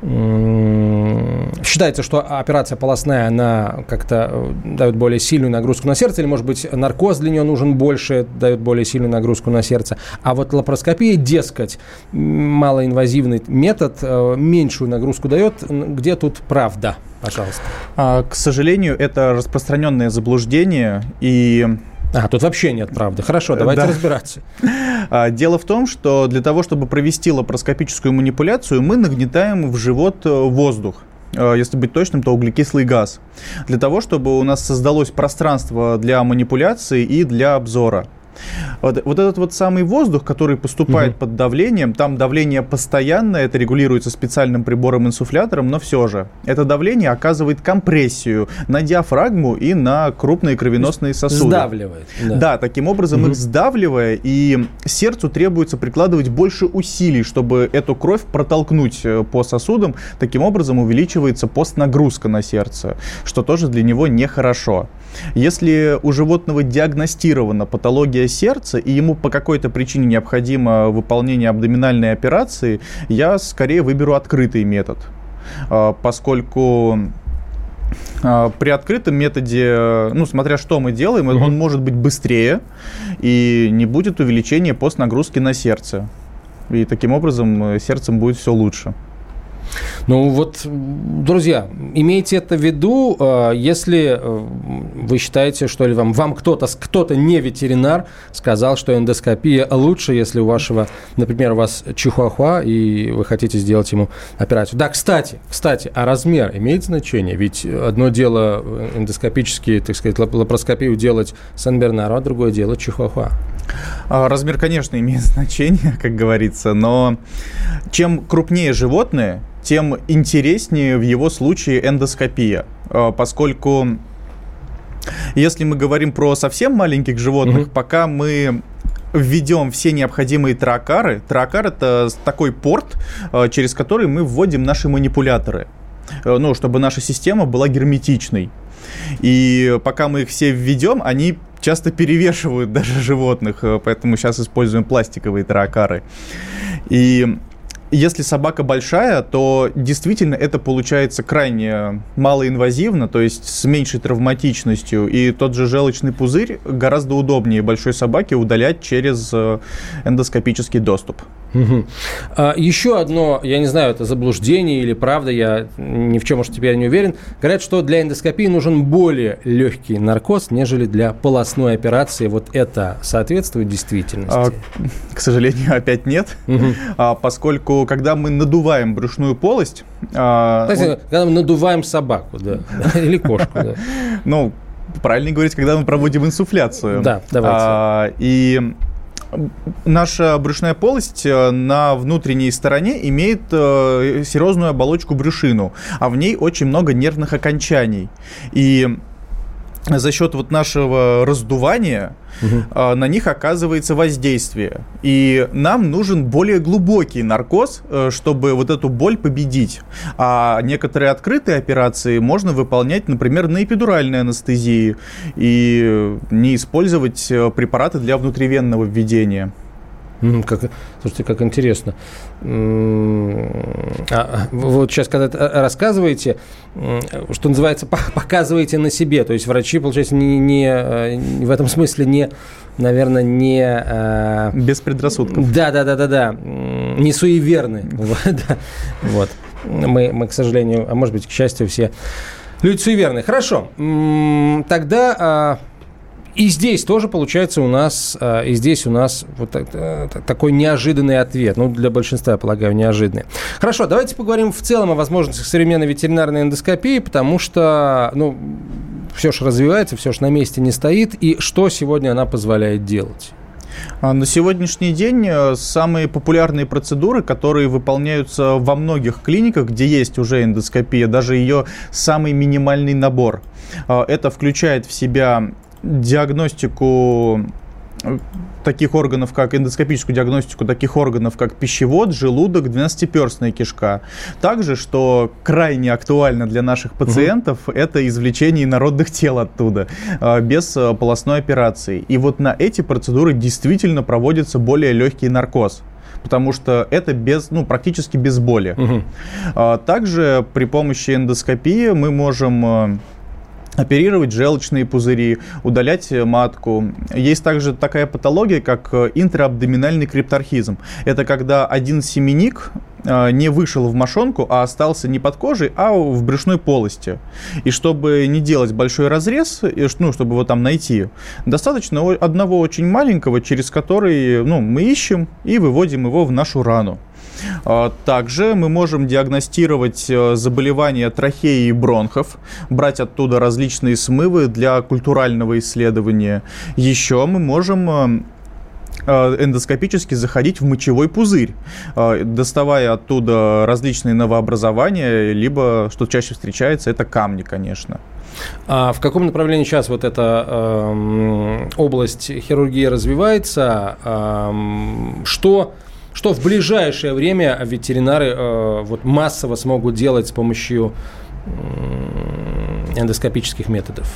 Считается, 0.00 2.04
что 2.04 2.20
операция 2.20 2.76
полостная, 2.76 3.26
она 3.26 3.82
как-то 3.88 4.30
э, 4.30 4.52
дает 4.76 4.94
более 4.94 5.18
сильную 5.18 5.50
нагрузку 5.50 5.88
на 5.88 5.96
сердце, 5.96 6.22
или, 6.22 6.28
может 6.28 6.46
быть, 6.46 6.70
наркоз 6.70 7.18
для 7.18 7.30
нее 7.30 7.42
нужен 7.42 7.74
больше, 7.74 8.24
дает 8.38 8.60
более 8.60 8.84
сильную 8.84 9.10
нагрузку 9.10 9.50
на 9.50 9.60
сердце. 9.60 9.98
А 10.22 10.36
вот 10.36 10.52
лапароскопия, 10.52 11.16
дескать, 11.16 11.80
малоинвазивный 12.12 13.42
метод, 13.48 13.96
э, 14.02 14.34
меньшую 14.36 14.88
нагрузку 14.88 15.26
дает. 15.26 15.64
Где 15.68 16.14
тут 16.14 16.36
правда? 16.48 16.94
Пожалуйста. 17.20 17.62
А, 17.96 18.22
к 18.22 18.36
сожалению, 18.36 18.96
это 18.96 19.32
распространенное 19.32 20.10
заблуждение, 20.10 21.02
и 21.20 21.66
а, 22.14 22.28
тут 22.28 22.42
вообще 22.42 22.72
нет 22.72 22.90
правды. 22.90 23.22
Хорошо, 23.22 23.56
давайте 23.56 23.82
да. 23.82 23.88
разбираться. 23.88 24.40
А, 25.10 25.30
дело 25.30 25.58
в 25.58 25.64
том, 25.64 25.86
что 25.86 26.26
для 26.26 26.42
того, 26.42 26.62
чтобы 26.62 26.86
провести 26.86 27.32
лапароскопическую 27.32 28.12
манипуляцию, 28.12 28.82
мы 28.82 28.96
нагнетаем 28.96 29.70
в 29.70 29.76
живот 29.76 30.26
э, 30.26 30.28
воздух 30.28 30.96
э, 31.34 31.54
если 31.56 31.78
быть 31.78 31.94
точным, 31.94 32.22
то 32.22 32.34
углекислый 32.34 32.84
газ, 32.84 33.20
для 33.66 33.78
того, 33.78 34.02
чтобы 34.02 34.38
у 34.38 34.42
нас 34.42 34.62
создалось 34.62 35.10
пространство 35.10 35.96
для 35.96 36.22
манипуляции 36.24 37.04
и 37.04 37.24
для 37.24 37.54
обзора. 37.54 38.06
Вот, 38.82 39.02
вот 39.04 39.18
этот 39.18 39.38
вот 39.38 39.52
самый 39.52 39.82
воздух, 39.82 40.24
который 40.24 40.56
поступает 40.56 41.10
угу. 41.10 41.18
под 41.20 41.36
давлением, 41.36 41.94
там 41.94 42.16
давление 42.16 42.62
постоянное, 42.62 43.44
это 43.46 43.58
регулируется 43.58 44.10
специальным 44.10 44.64
прибором-инсуфлятором, 44.64 45.68
но 45.68 45.78
все 45.78 46.06
же 46.08 46.28
это 46.44 46.64
давление 46.64 47.10
оказывает 47.10 47.60
компрессию 47.60 48.48
на 48.68 48.82
диафрагму 48.82 49.54
и 49.54 49.74
на 49.74 50.10
крупные 50.10 50.56
кровеносные 50.56 51.14
сосуды. 51.14 51.50
Сдавливает. 51.50 52.06
Да, 52.22 52.36
да 52.36 52.58
таким 52.58 52.88
образом 52.88 53.22
угу. 53.22 53.30
их 53.30 53.36
сдавливая, 53.36 54.18
и 54.22 54.66
сердцу 54.84 55.28
требуется 55.28 55.76
прикладывать 55.76 56.28
больше 56.28 56.66
усилий, 56.66 57.22
чтобы 57.22 57.68
эту 57.72 57.94
кровь 57.94 58.22
протолкнуть 58.22 59.00
э, 59.04 59.24
по 59.24 59.42
сосудам. 59.42 59.94
Таким 60.18 60.42
образом 60.42 60.78
увеличивается 60.78 61.46
постнагрузка 61.46 62.28
на 62.28 62.42
сердце, 62.42 62.96
что 63.24 63.42
тоже 63.42 63.68
для 63.68 63.82
него 63.82 64.06
нехорошо. 64.06 64.88
Если 65.34 65.98
у 66.02 66.12
животного 66.12 66.62
диагностирована 66.62 67.66
патология 67.66 68.27
сердца, 68.28 68.78
и 68.78 68.92
ему 68.92 69.14
по 69.14 69.30
какой-то 69.30 69.70
причине 69.70 70.06
необходимо 70.06 70.88
выполнение 70.88 71.48
абдоминальной 71.48 72.12
операции, 72.12 72.80
я 73.08 73.38
скорее 73.38 73.82
выберу 73.82 74.14
открытый 74.14 74.64
метод, 74.64 74.98
а, 75.70 75.92
поскольку 75.92 76.98
а, 78.22 78.50
при 78.58 78.70
открытом 78.70 79.14
методе, 79.14 80.10
ну, 80.12 80.26
смотря 80.26 80.58
что 80.58 80.80
мы 80.80 80.92
делаем, 80.92 81.30
uh-huh. 81.30 81.44
он 81.44 81.58
может 81.58 81.80
быть 81.80 81.94
быстрее 81.94 82.60
и 83.20 83.68
не 83.70 83.86
будет 83.86 84.20
увеличения 84.20 84.74
постнагрузки 84.74 85.38
на 85.38 85.54
сердце. 85.54 86.08
И 86.70 86.84
таким 86.84 87.12
образом 87.12 87.64
э, 87.64 87.78
сердцем 87.78 88.18
будет 88.18 88.36
все 88.36 88.52
лучше. 88.52 88.92
Ну 90.06 90.30
вот, 90.30 90.60
друзья, 90.64 91.68
имейте 91.94 92.36
это 92.36 92.56
в 92.56 92.60
виду, 92.60 93.16
э, 93.18 93.52
если 93.54 94.18
э, 94.18 94.46
вы 94.94 95.18
считаете, 95.18 95.68
что 95.68 95.86
ли 95.86 95.94
вам, 95.94 96.12
вам 96.12 96.34
кто-то, 96.34 96.66
кто-то 96.66 97.16
не 97.16 97.40
ветеринар 97.40 98.06
сказал, 98.32 98.76
что 98.76 98.96
эндоскопия 98.96 99.66
лучше, 99.70 100.14
если 100.14 100.40
у 100.40 100.46
вашего, 100.46 100.88
например, 101.16 101.52
у 101.52 101.56
вас 101.56 101.84
чихуахуа, 101.94 102.62
и 102.62 103.10
вы 103.10 103.24
хотите 103.24 103.58
сделать 103.58 103.92
ему 103.92 104.08
операцию. 104.38 104.78
Да, 104.78 104.88
кстати, 104.88 105.40
кстати, 105.48 105.90
а 105.94 106.04
размер 106.04 106.56
имеет 106.56 106.84
значение? 106.84 107.36
Ведь 107.36 107.64
одно 107.64 108.08
дело 108.08 108.64
эндоскопически, 108.96 109.82
так 109.84 109.96
сказать, 109.96 110.18
лапароскопию 110.18 110.96
делать 110.96 111.34
Сан-Бернару, 111.54 112.16
а 112.16 112.20
другое 112.20 112.50
дело 112.50 112.76
чихуахуа. 112.76 113.32
А, 114.08 114.28
размер, 114.28 114.58
конечно, 114.58 114.98
имеет 114.98 115.20
значение, 115.24 115.96
как 116.00 116.14
говорится, 116.14 116.74
но 116.74 117.18
чем 117.90 118.24
крупнее 118.24 118.72
животное, 118.72 119.42
тем 119.68 119.98
интереснее 120.08 120.96
в 120.96 121.02
его 121.02 121.28
случае 121.28 121.86
эндоскопия, 121.86 122.64
а, 122.88 123.12
поскольку 123.12 123.98
если 125.34 125.64
мы 125.64 125.76
говорим 125.76 126.12
про 126.12 126.34
совсем 126.36 126.72
маленьких 126.72 127.18
животных, 127.18 127.66
угу. 127.66 127.70
пока 127.74 128.06
мы 128.06 128.62
введем 129.12 129.70
все 129.70 129.92
необходимые 129.92 130.54
тракары. 130.54 131.20
Тракар 131.28 131.66
это 131.66 132.08
такой 132.24 132.50
порт, 132.50 132.96
а, 133.30 133.48
через 133.50 133.74
который 133.74 134.06
мы 134.06 134.24
вводим 134.24 134.62
наши 134.62 134.88
манипуляторы. 134.88 135.68
Ну, 136.24 136.54
чтобы 136.54 136.78
наша 136.78 137.02
система 137.02 137.44
была 137.44 137.68
герметичной. 137.68 138.48
И 139.20 139.78
пока 139.84 140.08
мы 140.08 140.22
их 140.22 140.30
все 140.30 140.50
введем, 140.50 141.02
они 141.04 141.36
часто 141.60 141.90
перевешивают 141.90 142.72
даже 142.78 143.02
животных, 143.02 143.58
э, 143.62 143.78
поэтому 143.84 144.16
сейчас 144.16 144.40
используем 144.40 144.84
пластиковые 144.84 145.44
таракары. 145.44 146.02
И 146.88 147.38
если 147.90 148.22
собака 148.22 148.62
большая, 148.62 149.22
то 149.22 149.70
действительно 149.74 150.34
это 150.34 150.58
получается 150.58 151.22
крайне 151.22 152.02
малоинвазивно, 152.16 153.08
то 153.08 153.20
есть 153.20 153.48
с 153.48 153.64
меньшей 153.64 154.00
травматичностью. 154.00 155.08
И 155.08 155.32
тот 155.32 155.54
же 155.54 155.66
желчный 155.66 156.12
пузырь 156.12 156.60
гораздо 156.64 157.14
удобнее 157.14 157.62
большой 157.62 157.94
собаке 157.94 158.34
удалять 158.34 158.80
через 158.80 159.30
э, 159.32 159.58
эндоскопический 160.04 160.80
доступ. 160.80 161.22
Угу. 161.54 161.84
А, 162.36 162.54
еще 162.56 163.00
одно, 163.00 163.40
я 163.42 163.58
не 163.58 163.66
знаю, 163.66 163.90
это 163.90 164.04
заблуждение 164.04 164.80
или 164.82 164.92
правда, 164.92 165.30
я 165.30 165.66
ни 165.76 166.18
в 166.18 166.24
чем 166.24 166.40
уж 166.40 166.48
теперь 166.48 166.76
не 166.76 166.86
уверен. 166.86 167.14
Говорят, 167.40 167.62
что 167.62 167.82
для 167.82 168.02
эндоскопии 168.02 168.46
нужен 168.46 168.84
более 168.84 169.38
легкий 169.44 169.98
наркоз, 169.98 170.50
нежели 170.50 170.86
для 170.86 171.12
полостной 171.12 171.74
операции. 171.74 172.26
Вот 172.26 172.48
это 172.52 172.98
соответствует 173.02 173.68
действительности? 173.68 174.34
А, 174.36 174.50
к 175.14 175.20
сожалению, 175.20 175.76
опять 175.76 176.06
нет, 176.06 176.36
угу. 176.46 176.66
а, 176.96 177.14
поскольку 177.14 177.86
когда 177.86 178.16
мы 178.16 178.30
надуваем 178.30 178.94
брюшную 178.94 179.34
полость... 179.34 179.84
А, 180.14 180.68
есть, 180.70 180.82
он... 180.82 180.96
Когда 180.96 181.24
мы 181.24 181.30
надуваем 181.32 181.82
собаку, 181.82 182.38
да, 182.38 182.60
или 182.94 183.18
кошку, 183.18 183.48
да. 183.54 183.74
Ну, 184.24 184.52
правильно 185.02 185.30
говорить, 185.30 185.54
когда 185.54 185.76
мы 185.76 185.84
проводим 185.84 186.24
инсуфляцию. 186.24 187.02
Да, 187.02 187.22
давайте. 187.30 187.58
А, 187.60 188.12
и 188.18 188.74
наша 189.84 190.38
брюшная 190.38 190.74
полость 190.74 191.26
э, 191.26 191.50
на 191.50 191.94
внутренней 191.94 192.50
стороне 192.50 193.08
имеет 193.08 193.42
э, 193.50 194.22
серозную 194.24 194.70
оболочку 194.70 195.14
брюшину, 195.14 195.72
а 196.00 196.08
в 196.08 196.16
ней 196.16 196.36
очень 196.36 196.66
много 196.66 196.94
нервных 196.94 197.32
окончаний. 197.32 198.08
И 198.52 198.88
за 199.90 200.12
счет 200.12 200.34
вот 200.34 200.50
нашего 200.50 201.24
раздувания 201.26 202.14
угу. 202.42 202.94
на 202.94 203.08
них 203.08 203.26
оказывается 203.26 203.94
воздействие. 203.94 204.82
И 205.02 205.48
нам 205.52 205.90
нужен 205.90 206.26
более 206.26 206.58
глубокий 206.58 207.22
наркоз, 207.22 207.82
э, 207.88 208.10
чтобы 208.10 208.54
вот 208.54 208.70
эту 208.70 208.88
боль 208.88 209.16
победить. 209.16 209.80
А 210.16 210.60
некоторые 210.62 211.10
открытые 211.10 211.58
операции 211.58 212.18
можно 212.18 212.52
выполнять, 212.52 213.08
например, 213.08 213.48
на 213.48 213.64
эпидуральной 213.64 214.20
анестезии 214.20 214.96
и 215.36 216.18
не 216.30 216.54
использовать 216.54 217.30
э, 217.30 217.50
препараты 217.50 217.98
для 217.98 218.16
внутривенного 218.16 218.84
введения. 218.84 219.52
Как, 220.20 220.70
слушайте, 221.00 221.24
как 221.24 221.42
интересно. 221.42 221.94
А, 222.42 224.48
вот 224.50 224.90
сейчас, 224.90 225.08
когда 225.08 225.62
рассказываете, 225.62 226.36
что 227.30 227.48
называется, 227.48 227.86
показываете 227.86 228.78
на 228.78 228.90
себе. 228.90 229.24
То 229.24 229.32
есть 229.32 229.46
врачи, 229.46 229.78
получается, 229.78 230.14
не, 230.14 230.38
не 230.38 230.66
э, 230.66 231.18
в 231.44 231.50
этом 231.50 231.68
смысле 231.68 232.06
не, 232.06 232.30
наверное, 232.78 233.22
не... 233.22 233.62
Э, 233.62 234.50
Без 234.54 234.80
предрассудков. 234.80 235.52
Да, 235.52 235.70
да, 235.70 235.84
да, 235.84 235.96
да, 235.96 236.06
да. 236.06 236.32
Не 236.32 237.12
суеверны. 237.12 237.84
Вот. 239.02 239.28
Мы, 239.64 240.12
мы, 240.12 240.28
к 240.28 240.32
сожалению, 240.32 240.86
а 240.88 240.94
может 240.94 241.12
быть, 241.12 241.26
к 241.26 241.30
счастью, 241.30 241.68
все 241.68 241.90
люди 242.62 242.80
суеверные. 242.80 243.22
Хорошо. 243.22 243.68
Тогда 244.68 245.16
а, 245.18 245.58
и 246.38 246.46
здесь 246.50 246.84
тоже 246.84 247.08
получается 247.08 247.60
у 247.60 247.66
нас, 247.66 248.16
а, 248.20 248.42
и 248.42 248.54
здесь 248.54 248.86
у 248.86 248.92
нас 248.92 249.26
вот 249.36 249.50
такой 249.50 250.52
неожиданный 250.52 251.18
ответ. 251.18 251.56
Ну, 251.56 251.68
для 251.68 251.90
большинства, 251.90 252.34
я 252.34 252.38
полагаю, 252.38 252.76
неожиданный. 252.76 253.24
Хорошо, 253.58 253.86
давайте 253.86 254.14
поговорим 254.14 254.52
в 254.52 254.62
целом 254.62 254.92
о 254.92 254.94
возможностях 254.94 255.44
современной 255.44 255.88
ветеринарной 255.88 256.42
эндоскопии, 256.42 257.00
потому 257.00 257.40
что, 257.40 258.12
ну, 258.14 258.36
все 259.16 259.32
же 259.32 259.44
развивается, 259.44 259.96
все 259.96 260.12
же 260.12 260.22
на 260.22 260.30
месте 260.30 260.60
не 260.60 260.70
стоит. 260.70 261.14
И 261.20 261.36
что 261.40 261.68
сегодня 261.70 262.12
она 262.12 262.24
позволяет 262.24 262.84
делать? 262.84 263.32
А, 264.00 264.12
на 264.12 264.24
сегодняшний 264.24 264.92
день 264.92 265.26
э, 265.28 265.56
самые 265.56 266.06
популярные 266.06 266.66
процедуры, 266.66 267.24
которые 267.24 267.66
выполняются 267.66 268.54
во 268.54 268.76
многих 268.76 269.22
клиниках, 269.22 269.70
где 269.70 269.88
есть 269.88 270.18
уже 270.18 270.44
эндоскопия, 270.44 271.08
даже 271.08 271.34
ее 271.34 271.64
самый 271.90 272.32
минимальный 272.32 272.94
набор. 272.94 273.42
Это 273.88 274.30
включает 274.30 274.86
в 274.86 274.92
себя 274.92 275.50
диагностику 275.82 277.46
э, 278.02 278.18
таких 278.64 278.94
органов, 278.94 279.32
как 279.32 279.54
эндоскопическую 279.54 280.14
диагностику 280.14 280.64
таких 280.64 280.96
органов, 280.96 281.36
как 281.36 281.54
пищевод, 281.54 282.14
желудок, 282.14 282.70
двенадцатиперстная 282.70 283.52
кишка. 283.52 284.02
Также, 284.40 284.76
что 284.76 285.32
крайне 285.42 285.92
актуально 285.92 286.46
для 286.46 286.62
наших 286.62 286.92
пациентов, 286.92 287.60
угу. 287.66 287.76
это 287.76 288.06
извлечение 288.06 288.64
инородных 288.64 289.10
тел 289.10 289.38
оттуда, 289.38 289.88
э, 290.20 290.40
без 290.40 290.76
э, 290.76 290.94
полостной 290.94 291.38
операции. 291.38 292.04
И 292.08 292.18
вот 292.18 292.38
на 292.40 292.54
эти 292.58 292.80
процедуры 292.80 293.32
действительно 293.32 294.02
проводится 294.02 294.58
более 294.58 294.92
легкий 294.92 295.28
наркоз 295.28 295.82
потому 296.20 296.52
что 296.52 296.86
это 296.90 297.12
без, 297.12 297.52
ну, 297.52 297.64
практически 297.64 298.16
без 298.16 298.40
боли. 298.40 298.74
Угу. 298.76 299.78
Также 299.86 300.44
при 300.52 300.64
помощи 300.64 301.14
эндоскопии 301.14 301.90
мы 301.90 302.10
можем 302.10 303.00
оперировать 303.78 304.32
желчные 304.32 304.84
пузыри, 304.84 305.38
удалять 305.62 306.10
матку. 306.10 306.92
Есть 307.14 307.44
также 307.44 307.72
такая 307.72 308.06
патология, 308.06 308.60
как 308.60 308.88
э, 308.92 309.10
интраабдоминальный 309.14 310.06
крипторхизм. 310.06 310.78
Это 311.04 311.24
когда 311.24 311.66
один 311.66 312.02
семенник 312.02 312.72
э, 312.74 312.78
не 313.04 313.48
вышел 313.48 313.88
в 313.88 313.94
мошонку, 313.94 314.46
а 314.48 314.62
остался 314.62 315.08
не 315.08 315.18
под 315.18 315.36
кожей, 315.36 315.72
а 315.76 315.92
в 315.92 316.22
брюшной 316.22 316.58
полости. 316.58 317.18
И 317.64 317.70
чтобы 317.70 318.26
не 318.26 318.40
делать 318.40 318.72
большой 318.72 319.08
разрез, 319.08 319.62
ну, 319.98 320.12
чтобы 320.12 320.34
его 320.34 320.44
там 320.44 320.62
найти, 320.62 321.08
достаточно 321.46 322.12
одного 322.14 322.58
очень 322.58 322.86
маленького, 322.86 323.40
через 323.40 323.70
который 323.70 324.44
ну, 324.44 324.60
мы 324.60 324.82
ищем 324.82 325.28
и 325.44 325.58
выводим 325.58 326.06
его 326.06 326.24
в 326.24 326.32
нашу 326.32 326.62
рану. 326.62 326.98
А, 327.64 327.92
также 328.04 328.54
мы 328.54 328.68
можем 328.68 329.06
диагностировать 329.06 330.06
э, 330.08 330.36
заболевания 330.36 331.10
трахеи 331.10 331.68
и 331.68 331.72
бронхов, 331.72 332.38
брать 332.70 333.00
оттуда 333.00 333.38
различные 333.38 333.96
смывы 333.96 334.48
для 334.48 334.80
культурального 334.82 335.58
исследования. 335.58 336.42
Еще 336.76 337.24
мы 337.26 337.38
можем 337.38 337.90
э, 337.90 337.94
э, 338.00 338.22
эндоскопически 339.08 340.14
заходить 340.14 340.60
в 340.60 340.64
мочевой 340.64 341.08
пузырь, 341.08 341.54
доставая 341.96 342.92
оттуда 342.92 343.64
различные 343.66 344.14
новообразования, 344.14 345.32
либо, 345.32 345.88
что 345.92 346.06
чаще 346.06 346.34
встречается, 346.34 346.90
это 346.90 347.04
камни, 347.04 347.42
конечно. 347.42 348.00
А 348.66 348.92
в 348.92 349.00
каком 349.00 349.26
направлении 349.26 349.64
сейчас 349.64 349.88
вот 349.88 350.04
эта 350.04 350.44
э, 350.46 351.68
область 351.76 352.30
хирургии 352.30 352.84
развивается? 352.86 353.96
Э, 354.04 354.52
что 355.24 355.74
что 356.12 356.34
в 356.34 356.42
ближайшее 356.42 357.14
время 357.14 357.56
ветеринары 357.64 358.26
э, 358.26 358.82
вот 358.82 359.04
массово 359.04 359.54
смогут 359.54 359.94
делать 359.94 360.26
с 360.26 360.32
помощью 360.32 360.92
эндоскопических 362.98 363.68
методов? 363.68 364.06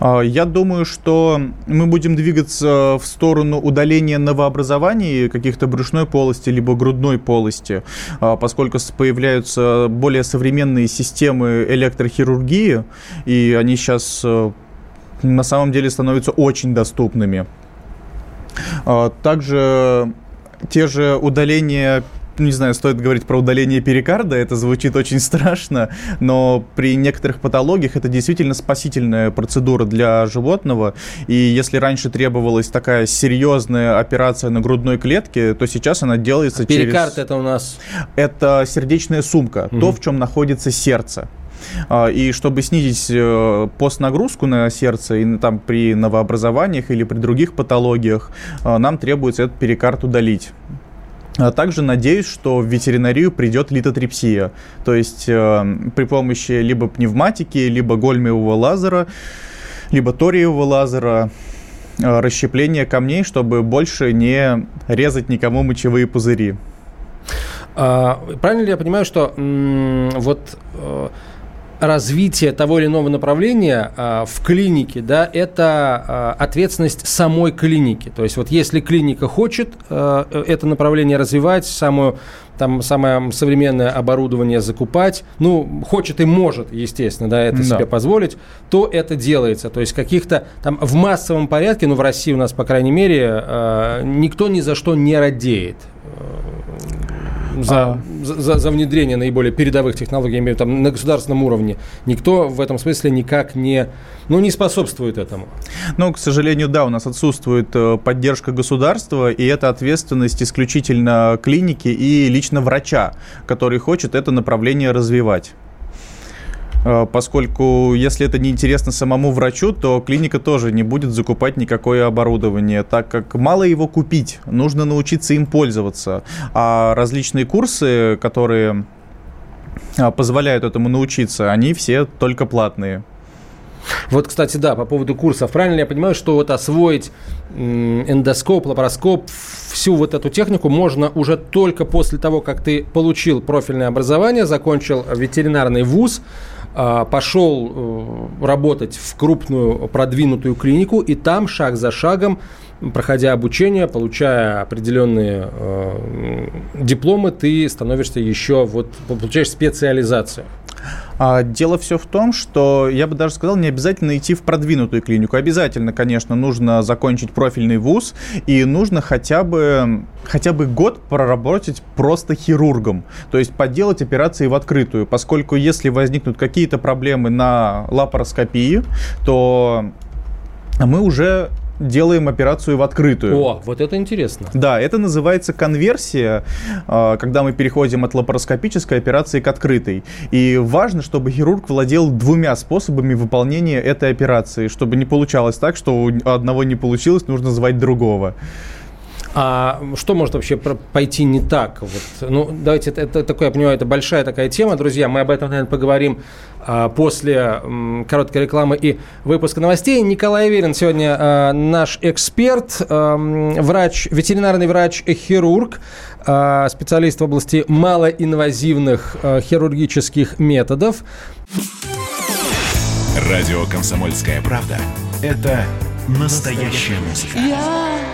А, 0.00 0.20
я 0.20 0.44
думаю, 0.44 0.84
что 0.84 1.40
мы 1.66 1.86
будем 1.86 2.16
двигаться 2.16 2.98
в 3.00 3.04
сторону 3.04 3.58
удаления 3.58 4.18
новообразований 4.18 5.28
каких-то 5.28 5.66
брюшной 5.66 6.06
полости 6.06 6.50
либо 6.50 6.74
грудной 6.74 7.18
полости, 7.18 7.82
а, 8.20 8.36
поскольку 8.36 8.78
появляются 8.96 9.86
более 9.88 10.24
современные 10.24 10.88
системы 10.88 11.66
электрохирургии, 11.68 12.84
и 13.24 13.56
они 13.58 13.76
сейчас 13.76 14.22
э, 14.24 14.50
на 15.22 15.42
самом 15.42 15.72
деле 15.72 15.90
становятся 15.90 16.30
очень 16.30 16.74
доступными. 16.74 17.46
А, 18.84 19.10
также 19.22 20.12
те 20.68 20.86
же 20.86 21.16
удаления 21.16 22.02
не 22.38 22.52
знаю, 22.52 22.74
стоит 22.74 23.00
говорить 23.00 23.24
про 23.24 23.38
удаление 23.38 23.80
перикарда, 23.80 24.36
это 24.36 24.56
звучит 24.56 24.96
очень 24.96 25.20
страшно, 25.20 25.90
но 26.20 26.64
при 26.76 26.96
некоторых 26.96 27.40
патологиях 27.40 27.96
это 27.96 28.08
действительно 28.08 28.54
спасительная 28.54 29.30
процедура 29.30 29.84
для 29.84 30.26
животного, 30.26 30.94
и 31.26 31.34
если 31.34 31.78
раньше 31.78 32.10
требовалась 32.10 32.68
такая 32.68 33.06
серьезная 33.06 33.98
операция 33.98 34.50
на 34.50 34.60
грудной 34.60 34.98
клетке, 34.98 35.54
то 35.54 35.66
сейчас 35.66 36.02
она 36.02 36.16
делается 36.16 36.62
а 36.64 36.66
перикард 36.66 37.14
через... 37.14 37.24
это 37.24 37.36
у 37.36 37.42
нас? 37.42 37.78
Это 38.16 38.64
сердечная 38.66 39.22
сумка, 39.22 39.68
угу. 39.70 39.80
то, 39.80 39.92
в 39.92 40.00
чем 40.00 40.18
находится 40.18 40.70
сердце. 40.70 41.28
А, 41.88 42.08
и 42.08 42.32
чтобы 42.32 42.62
снизить 42.62 43.06
э, 43.10 43.68
постнагрузку 43.78 44.46
на 44.46 44.68
сердце 44.70 45.16
и 45.16 45.38
там 45.38 45.58
при 45.58 45.94
новообразованиях 45.94 46.90
или 46.90 47.04
при 47.04 47.18
других 47.18 47.54
патологиях, 47.54 48.30
а, 48.64 48.78
нам 48.78 48.98
требуется 48.98 49.44
этот 49.44 49.58
перикард 49.58 50.04
удалить. 50.04 50.52
А 51.36 51.50
также 51.50 51.82
надеюсь, 51.82 52.28
что 52.28 52.58
в 52.58 52.66
ветеринарию 52.66 53.32
придет 53.32 53.72
литотрипсия, 53.72 54.52
то 54.84 54.94
есть 54.94 55.24
э, 55.28 55.64
при 55.96 56.04
помощи 56.04 56.52
либо 56.52 56.86
пневматики, 56.86 57.58
либо 57.58 57.96
гольмиевого 57.96 58.54
лазера, 58.54 59.08
либо 59.90 60.12
ториевого 60.12 60.62
лазера 60.62 61.30
э, 61.98 62.20
расщепление 62.20 62.86
камней, 62.86 63.24
чтобы 63.24 63.62
больше 63.64 64.12
не 64.12 64.66
резать 64.86 65.28
никому 65.28 65.64
мочевые 65.64 66.06
пузыри. 66.06 66.54
А, 67.74 68.20
правильно 68.40 68.62
ли 68.62 68.68
я 68.70 68.76
понимаю, 68.76 69.04
что 69.04 69.34
м- 69.36 70.10
вот 70.10 70.56
э, 70.74 71.08
развитие 71.86 72.52
того 72.52 72.78
или 72.78 72.86
иного 72.86 73.08
направления 73.08 73.92
э, 73.96 74.24
в 74.26 74.44
клинике, 74.44 75.00
да, 75.00 75.28
это 75.32 76.36
э, 76.38 76.42
ответственность 76.42 77.06
самой 77.06 77.52
клиники. 77.52 78.12
То 78.14 78.22
есть 78.24 78.36
вот 78.36 78.48
если 78.48 78.80
клиника 78.80 79.28
хочет 79.28 79.70
э, 79.88 80.44
это 80.46 80.66
направление 80.66 81.16
развивать, 81.16 81.66
самую, 81.66 82.18
там, 82.58 82.82
самое 82.82 83.32
современное 83.32 83.90
оборудование 83.90 84.60
закупать, 84.60 85.24
ну, 85.38 85.82
хочет 85.88 86.20
и 86.20 86.24
может, 86.24 86.72
естественно, 86.72 87.28
да, 87.28 87.40
это 87.40 87.58
да. 87.58 87.64
себе 87.64 87.86
позволить, 87.86 88.36
то 88.70 88.88
это 88.90 89.16
делается. 89.16 89.70
То 89.70 89.80
есть 89.80 89.92
каких-то 89.92 90.46
там 90.62 90.78
в 90.80 90.94
массовом 90.94 91.48
порядке, 91.48 91.86
ну, 91.86 91.94
в 91.94 92.00
России 92.00 92.32
у 92.32 92.36
нас, 92.36 92.52
по 92.52 92.64
крайней 92.64 92.92
мере, 92.92 93.42
э, 93.46 94.02
никто 94.04 94.48
ни 94.48 94.60
за 94.60 94.74
что 94.74 94.94
не 94.94 95.18
радеет 95.18 95.76
за, 97.62 97.82
а... 97.82 97.98
за, 98.22 98.58
за 98.58 98.70
внедрение 98.70 99.16
наиболее 99.16 99.52
передовых 99.52 99.96
технологий, 99.96 100.34
я 100.34 100.38
имею 100.38 100.56
в 100.56 100.60
виду, 100.60 100.70
там, 100.70 100.82
на 100.82 100.90
государственном 100.90 101.42
уровне. 101.42 101.76
Никто 102.06 102.48
в 102.48 102.60
этом 102.60 102.78
смысле 102.78 103.10
никак 103.10 103.54
не, 103.54 103.88
ну, 104.28 104.40
не 104.40 104.50
способствует 104.50 105.18
этому. 105.18 105.48
Ну, 105.96 106.12
к 106.12 106.18
сожалению, 106.18 106.68
да, 106.68 106.84
у 106.84 106.88
нас 106.88 107.06
отсутствует 107.06 107.68
э, 107.74 107.98
поддержка 108.02 108.52
государства, 108.52 109.30
и 109.30 109.44
это 109.44 109.68
ответственность 109.68 110.42
исключительно 110.42 111.38
клиники 111.42 111.88
и 111.88 112.28
лично 112.28 112.60
врача, 112.60 113.14
который 113.46 113.78
хочет 113.78 114.14
это 114.14 114.30
направление 114.30 114.90
развивать. 114.90 115.54
Э, 116.84 117.06
поскольку 117.10 117.94
если 117.94 118.26
это 118.26 118.38
не 118.38 118.50
интересно 118.50 118.92
самому 118.92 119.32
врачу, 119.32 119.72
то 119.72 120.00
клиника 120.00 120.38
тоже 120.38 120.70
не 120.72 120.82
будет 120.82 121.10
закупать 121.10 121.56
никакое 121.56 122.06
оборудование, 122.06 122.82
так 122.82 123.08
как 123.08 123.34
мало 123.34 123.62
его 123.62 123.88
купить, 123.88 124.40
нужно 124.46 124.84
научиться 124.84 125.34
им 125.34 125.46
пользоваться. 125.46 126.22
А 126.52 126.94
различные 126.94 127.46
курсы, 127.46 128.18
которые 128.20 128.84
а, 129.96 130.10
позволяют 130.10 130.64
этому 130.64 130.88
научиться, 130.88 131.50
они 131.50 131.72
все 131.72 132.04
только 132.04 132.46
платные. 132.46 133.02
Вот, 134.10 134.28
кстати, 134.28 134.56
да, 134.56 134.74
по 134.74 134.84
поводу 134.84 135.14
курсов. 135.14 135.50
Правильно 135.50 135.80
я 135.80 135.86
понимаю, 135.86 136.14
что 136.14 136.34
вот 136.34 136.50
освоить 136.50 137.10
эндоскоп, 137.56 138.66
лапароскоп, 138.66 139.28
всю 139.74 139.96
вот 139.96 140.14
эту 140.14 140.30
технику 140.30 140.68
можно 140.68 141.10
уже 141.14 141.36
только 141.36 141.84
после 141.84 142.18
того, 142.18 142.40
как 142.40 142.62
ты 142.62 142.84
получил 142.84 143.40
профильное 143.40 143.88
образование, 143.88 144.46
закончил 144.46 145.04
ветеринарный 145.14 145.82
вуз, 145.82 146.22
а, 146.76 147.04
пошел 147.04 148.30
э, 148.40 148.44
работать 148.44 148.96
в 148.96 149.16
крупную 149.16 149.86
продвинутую 149.86 150.56
клинику, 150.56 151.00
и 151.00 151.14
там 151.14 151.46
шаг 151.46 151.76
за 151.76 151.92
шагом, 151.92 152.40
проходя 152.92 153.32
обучение, 153.32 153.86
получая 153.86 154.60
определенные 154.60 155.48
э, 155.52 156.48
дипломы, 156.74 157.30
ты 157.30 157.68
становишься 157.68 158.18
еще, 158.18 158.64
вот, 158.64 158.88
получаешь 159.06 159.50
специализацию. 159.50 160.46
А, 161.18 161.42
дело 161.42 161.78
все 161.78 161.98
в 161.98 162.06
том, 162.06 162.32
что 162.32 162.88
я 162.88 163.06
бы 163.06 163.14
даже 163.14 163.34
сказал, 163.34 163.56
не 163.56 163.68
обязательно 163.68 164.16
идти 164.16 164.34
в 164.34 164.42
продвинутую 164.42 165.02
клинику. 165.02 165.36
Обязательно, 165.36 165.92
конечно, 165.92 166.34
нужно 166.34 166.82
закончить 166.82 167.30
профильный 167.30 167.78
вуз 167.78 168.14
и 168.46 168.64
нужно 168.64 169.00
хотя 169.00 169.44
бы, 169.44 170.04
хотя 170.24 170.52
бы 170.52 170.66
год 170.66 171.00
проработать 171.02 171.82
просто 171.96 172.34
хирургом. 172.34 173.04
То 173.30 173.38
есть 173.38 173.52
поделать 173.52 174.02
операции 174.02 174.46
в 174.46 174.54
открытую, 174.54 175.06
поскольку 175.06 175.56
если 175.56 175.88
возникнут 175.88 176.36
какие-то 176.36 176.78
проблемы 176.78 177.30
на 177.30 177.86
лапароскопии, 177.90 178.82
то 179.24 179.84
мы 180.80 181.00
уже 181.00 181.50
делаем 181.80 182.28
операцию 182.28 182.76
в 182.76 182.82
открытую. 182.82 183.36
О, 183.36 183.62
вот 183.64 183.80
это 183.80 183.96
интересно. 183.96 184.48
Да, 184.54 184.80
это 184.80 184.98
называется 184.98 185.52
конверсия, 185.52 186.44
а, 186.86 187.16
когда 187.16 187.42
мы 187.42 187.52
переходим 187.52 188.04
от 188.04 188.14
лапароскопической 188.14 188.98
операции 188.98 189.40
к 189.40 189.48
открытой. 189.48 190.04
И 190.30 190.56
важно, 190.60 191.02
чтобы 191.02 191.30
хирург 191.30 191.68
владел 191.68 192.10
двумя 192.10 192.54
способами 192.56 193.14
выполнения 193.14 193.80
этой 193.80 194.10
операции, 194.10 194.68
чтобы 194.68 194.96
не 194.96 195.04
получалось 195.04 195.56
так, 195.56 195.76
что 195.76 195.94
у 195.94 196.10
одного 196.24 196.64
не 196.64 196.76
получилось, 196.76 197.26
нужно 197.26 197.50
звать 197.50 197.78
другого. 197.78 198.34
А 199.36 199.82
что 199.96 200.14
может 200.14 200.34
вообще 200.34 200.56
пойти 200.56 201.24
не 201.24 201.40
так? 201.40 201.78
Вот, 201.80 202.30
ну, 202.30 202.48
давайте, 202.52 202.90
это, 202.90 203.00
это 203.00 203.24
такое, 203.24 203.48
я 203.48 203.52
понимаю, 203.52 203.74
это 203.74 203.84
большая 203.84 204.22
такая 204.22 204.48
тема, 204.48 204.76
друзья. 204.76 205.08
Мы 205.08 205.20
об 205.20 205.30
этом, 205.30 205.50
наверное, 205.50 205.68
поговорим 205.68 206.20
а, 206.60 206.88
после 206.88 207.60
м, 207.64 208.06
короткой 208.08 208.42
рекламы 208.42 208.76
и 208.80 209.00
выпуска 209.24 209.60
новостей. 209.60 210.00
Николай 210.02 210.46
Аверин 210.46 210.72
сегодня 210.72 211.16
а, 211.18 211.52
наш 211.52 211.98
эксперт, 212.00 212.80
а, 212.88 213.16
врач, 213.16 214.06
ветеринарный 214.12 214.68
врач-хирург, 214.68 215.80
а, 216.26 216.68
специалист 216.68 217.20
в 217.20 217.24
области 217.24 217.64
малоинвазивных 217.66 219.16
а, 219.20 219.40
хирургических 219.40 220.38
методов. 220.38 221.02
Радио 223.28 223.64
«Комсомольская 223.66 224.40
правда»– 224.42 224.78
это 225.22 225.64
настоящая 226.06 226.98
музыка. 227.08 227.38
Я 227.38 228.13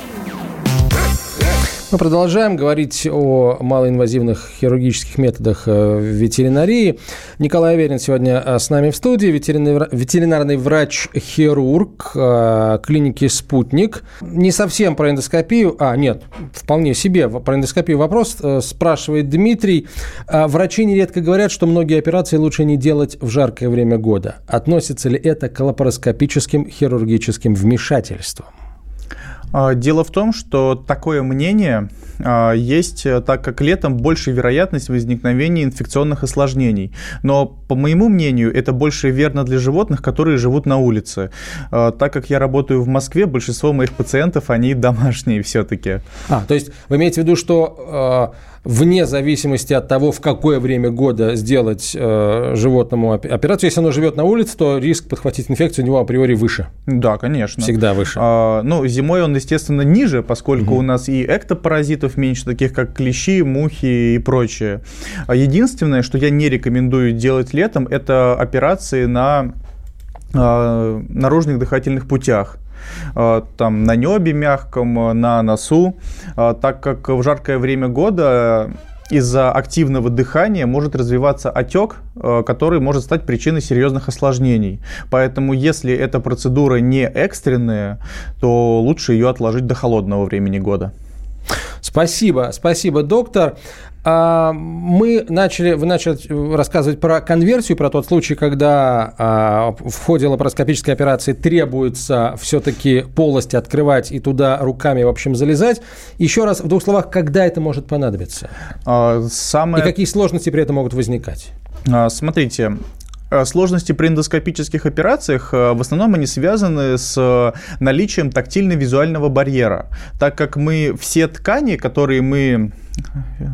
Мы 1.91 1.97
продолжаем 1.97 2.55
говорить 2.55 3.05
о 3.11 3.57
малоинвазивных 3.59 4.49
хирургических 4.61 5.17
методах 5.17 5.63
э, 5.65 5.99
ветеринарии. 5.99 6.97
Николай 7.37 7.73
Аверин 7.73 7.99
сегодня 7.99 8.41
э, 8.45 8.59
с 8.59 8.69
нами 8.69 8.91
в 8.91 8.95
студии, 8.95 9.27
ветеринарный, 9.27 9.89
ветеринарный 9.91 10.55
врач-хирург 10.55 12.11
э, 12.15 12.79
клиники 12.81 13.27
«Спутник». 13.27 14.03
Не 14.21 14.51
совсем 14.51 14.95
про 14.95 15.09
эндоскопию, 15.09 15.75
а 15.79 15.97
нет, 15.97 16.23
вполне 16.53 16.93
себе 16.93 17.27
про 17.27 17.55
эндоскопию 17.55 17.97
вопрос 17.97 18.37
спрашивает 18.61 19.27
Дмитрий. 19.29 19.89
Врачи 20.31 20.85
нередко 20.85 21.19
говорят, 21.19 21.51
что 21.51 21.67
многие 21.67 21.99
операции 21.99 22.37
лучше 22.37 22.63
не 22.63 22.77
делать 22.77 23.17
в 23.19 23.27
жаркое 23.27 23.67
время 23.67 23.97
года. 23.97 24.35
Относится 24.47 25.09
ли 25.09 25.19
это 25.21 25.49
к 25.49 25.59
лапароскопическим 25.59 26.69
хирургическим 26.69 27.53
вмешательствам? 27.53 28.47
А, 29.53 29.73
Дело 29.73 30.03
в 30.03 30.11
том, 30.11 30.33
что 30.33 30.75
такое 30.75 31.21
мнение 31.21 31.89
а, 32.19 32.53
есть, 32.53 33.05
э, 33.05 33.21
так 33.21 33.43
как 33.43 33.61
летом 33.61 33.97
больше 33.97 34.31
вероятность 34.31 34.89
возникновения 34.89 35.63
инфекционных 35.63 36.23
осложнений. 36.23 36.93
Но, 37.23 37.45
по 37.45 37.75
моему 37.75 38.09
мнению, 38.09 38.55
это 38.55 38.71
больше 38.71 39.09
верно 39.09 39.43
для 39.43 39.59
животных, 39.59 40.01
которые 40.01 40.37
живут 40.37 40.65
на 40.65 40.77
улице. 40.77 41.31
А, 41.71 41.91
Так 41.91 42.13
как 42.13 42.29
я 42.29 42.39
работаю 42.39 42.81
в 42.81 42.87
Москве, 42.87 43.25
большинство 43.25 43.73
моих 43.73 43.91
пациентов, 43.93 44.49
они 44.49 44.73
домашние 44.87 45.41
все-таки. 45.41 46.01
А, 46.29 46.43
то 46.47 46.53
есть 46.53 46.71
вы 46.89 46.97
имеете 46.97 47.21
в 47.21 47.23
виду, 47.23 47.35
что 47.35 48.33
э, 48.33 48.50
вне 48.63 49.05
зависимости 49.05 49.73
от 49.73 49.87
того, 49.87 50.11
в 50.11 50.21
какое 50.21 50.59
время 50.59 50.89
года 50.91 51.35
сделать 51.35 51.95
э, 51.95 52.53
животному 52.55 53.13
оп- 53.13 53.25
операцию, 53.25 53.69
если 53.69 53.79
оно 53.79 53.91
живет 53.91 54.15
на 54.15 54.23
улице, 54.23 54.55
то 54.57 54.77
риск 54.77 55.07
подхватить 55.07 55.49
инфекцию 55.49 55.85
у 55.85 55.87
него 55.87 55.99
априори 55.99 56.35
выше. 56.35 56.67
Да, 56.85 57.17
конечно. 57.17 57.63
Всегда 57.63 57.93
выше. 57.93 58.19
А, 58.21 58.61
ну, 58.63 58.85
зимой 58.85 59.23
он, 59.23 59.35
естественно, 59.35 59.81
ниже, 59.81 60.21
поскольку 60.21 60.75
у 60.75 60.81
нас 60.81 61.09
и 61.09 61.23
эктопаразитов 61.23 62.17
меньше, 62.17 62.45
таких 62.45 62.73
как 62.73 62.95
клещи, 62.95 63.41
мухи 63.41 64.15
и 64.15 64.19
прочее. 64.19 64.81
А 65.27 65.35
Единственное, 65.35 66.03
что 66.03 66.17
я 66.17 66.29
не 66.29 66.49
рекомендую 66.49 67.13
делать 67.13 67.53
летом, 67.53 67.87
это 67.87 68.35
операции 68.35 69.05
на 69.05 69.53
а, 70.33 71.01
наружных 71.09 71.57
дыхательных 71.59 72.07
путях. 72.07 72.57
А, 73.15 73.45
Там 73.57 73.83
на 73.83 73.95
небе 73.95 74.33
мягком, 74.33 75.19
на 75.19 75.41
носу, 75.41 75.95
А, 76.35 76.53
так 76.53 76.81
как 76.81 77.09
в 77.09 77.23
жаркое 77.23 77.57
время 77.57 77.87
года 77.87 78.71
из-за 79.11 79.51
активного 79.51 80.09
дыхания 80.09 80.65
может 80.65 80.95
развиваться 80.95 81.51
отек, 81.51 81.97
э, 82.15 82.43
который 82.45 82.79
может 82.79 83.03
стать 83.03 83.25
причиной 83.25 83.61
серьезных 83.61 84.07
осложнений. 84.07 84.79
Поэтому, 85.09 85.53
если 85.53 85.93
эта 85.93 86.21
процедура 86.21 86.77
не 86.77 87.03
экстренная, 87.03 87.99
то 88.39 88.79
лучше 88.79 89.13
ее 89.13 89.29
отложить 89.29 89.67
до 89.67 89.75
холодного 89.75 90.25
времени 90.25 90.59
года. 90.59 90.93
Спасибо, 91.81 92.51
спасибо, 92.53 93.03
доктор. 93.03 93.57
А, 94.03 94.51
Мы 94.53 95.25
начали, 95.29 95.73
вы 95.73 95.85
начали 95.85 96.55
рассказывать 96.55 96.99
про 96.99 97.21
конверсию, 97.21 97.77
про 97.77 97.89
тот 97.89 98.07
случай, 98.07 98.35
когда 98.35 99.13
а, 99.17 99.75
в 99.77 99.95
ходе 100.05 100.27
лапароскопической 100.27 100.93
операции 100.93 101.33
требуется 101.33 102.35
все-таки 102.39 103.05
полость 103.15 103.53
открывать 103.53 104.11
и 104.11 104.19
туда 104.19 104.57
руками, 104.57 105.03
в 105.03 105.09
общем, 105.09 105.35
залезать. 105.35 105.81
Еще 106.17 106.45
раз, 106.45 106.61
в 106.61 106.67
двух 106.67 106.81
словах, 106.83 107.11
когда 107.11 107.45
это 107.45 107.61
может 107.61 107.85
понадобиться? 107.85 108.49
А, 108.85 109.21
Самое... 109.29 109.83
И 109.83 109.87
какие 109.87 110.05
сложности 110.05 110.49
при 110.49 110.63
этом 110.63 110.77
могут 110.77 110.93
возникать? 110.93 111.49
Смотрите, 112.09 112.77
Сложности 113.45 113.93
при 113.93 114.07
эндоскопических 114.07 114.85
операциях 114.85 115.53
э, 115.53 115.71
в 115.73 115.81
основном 115.81 116.15
они 116.15 116.25
связаны 116.25 116.97
с 116.97 117.15
э, 117.17 117.51
наличием 117.79 118.29
тактильно-визуального 118.29 119.29
барьера, 119.29 119.87
так 120.19 120.37
как 120.37 120.57
мы 120.57 120.93
все 120.99 121.27
ткани, 121.27 121.77
которые 121.77 122.21
мы, 122.21 122.71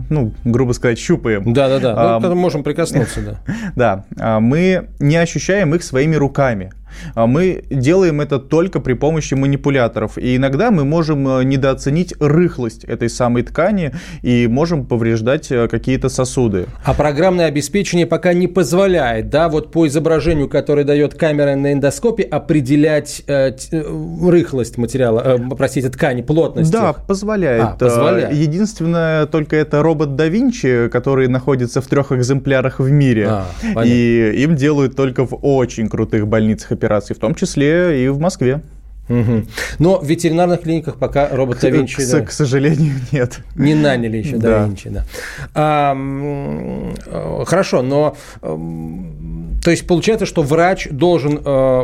ну, 0.10 0.34
грубо 0.44 0.74
сказать, 0.74 0.98
щупаем, 0.98 1.54
Да-да-да, 1.54 1.94
ну, 1.94 2.00
А, 2.00 2.20
к 2.20 2.24
этому 2.24 2.42
можем 2.42 2.64
прикоснуться, 2.64 3.22
да. 3.22 3.40
да, 3.76 4.06
а, 4.20 4.40
мы 4.40 4.90
не 5.00 5.16
ощущаем 5.18 5.76
их 5.76 5.84
своими 5.84 6.16
руками. 6.16 6.72
А 7.16 7.28
Мы 7.28 7.64
делаем 7.70 8.22
это 8.22 8.40
только 8.40 8.80
при 8.80 8.94
помощи 8.94 9.34
манипуляторов. 9.34 10.18
И 10.18 10.36
иногда 10.36 10.72
мы 10.72 10.86
можем 10.86 11.28
э, 11.28 11.44
недооценить 11.44 12.14
рыхлость 12.20 12.84
этой 12.84 13.10
самой 13.10 13.44
ткани 13.44 13.94
и 14.22 14.48
можем 14.48 14.86
повреждать 14.86 15.52
э, 15.52 15.68
какие-то 15.68 16.10
сосуды. 16.10 16.66
А 16.84 16.94
программное 16.94 17.46
обеспечение 17.46 18.06
пока 18.06 18.34
не 18.34 18.48
позволяет, 18.48 19.30
да, 19.30 19.50
вот 19.50 19.72
по 19.72 19.88
изображению, 19.88 20.50
которое 20.50 20.84
дает 20.84 21.14
камера 21.16 21.56
на 21.56 21.74
эндоскопе, 21.74 22.24
определять 22.24 23.24
э, 23.28 23.52
э, 23.72 24.30
рыхлость 24.30 24.78
материала, 24.78 25.22
э, 25.26 25.56
простите, 25.58 25.90
ткани, 25.90 26.22
плотность. 26.22 26.72
Да, 26.72 26.92
их. 26.92 27.06
позволяет. 27.06 27.64
А, 27.64 27.76
позволяет. 27.78 28.34
Единственное, 28.34 29.26
только 29.26 29.56
это 29.56 29.82
робот 29.82 30.16
да 30.16 30.28
Винчи, 30.28 30.90
который 30.90 31.28
находится 31.28 31.82
в 31.82 31.88
трех 31.88 32.12
экземплярах 32.12 32.80
в 32.80 32.90
мире. 32.90 33.28
А, 33.30 33.46
понятно. 33.62 33.90
и 33.90 34.44
им 34.44 34.56
делают 34.56 34.96
только 34.96 35.26
в 35.26 35.38
очень 35.42 35.90
крутых 35.90 36.28
больницах 36.28 36.72
операции, 36.78 37.14
в 37.14 37.20
том 37.20 37.36
числе 37.36 38.06
и 38.06 38.08
в 38.10 38.20
Москве. 38.20 38.62
Мгм. 39.10 39.48
Но 39.80 40.00
в 40.00 40.06
ветеринарных 40.06 40.62
клиниках 40.62 40.98
пока 40.98 41.30
робот 41.30 41.60
да 41.62 41.70
Винчи 41.70 41.96
к, 41.96 42.12
да, 42.12 42.22
к 42.22 42.32
сожалению, 42.32 42.94
нет. 43.12 43.40
не 43.56 43.74
наняли 43.74 44.18
еще 44.18 44.38
да 44.38 44.60
Да. 44.60 44.66
Винчи, 44.66 44.90
да. 44.90 45.06
А, 45.54 45.96
хорошо, 47.46 47.82
но 47.82 48.18
эм, 48.42 49.58
то 49.64 49.72
есть 49.72 49.88
получается, 49.88 50.26
что 50.26 50.44
врач 50.44 50.88
должен 50.92 51.40
э, 51.44 51.84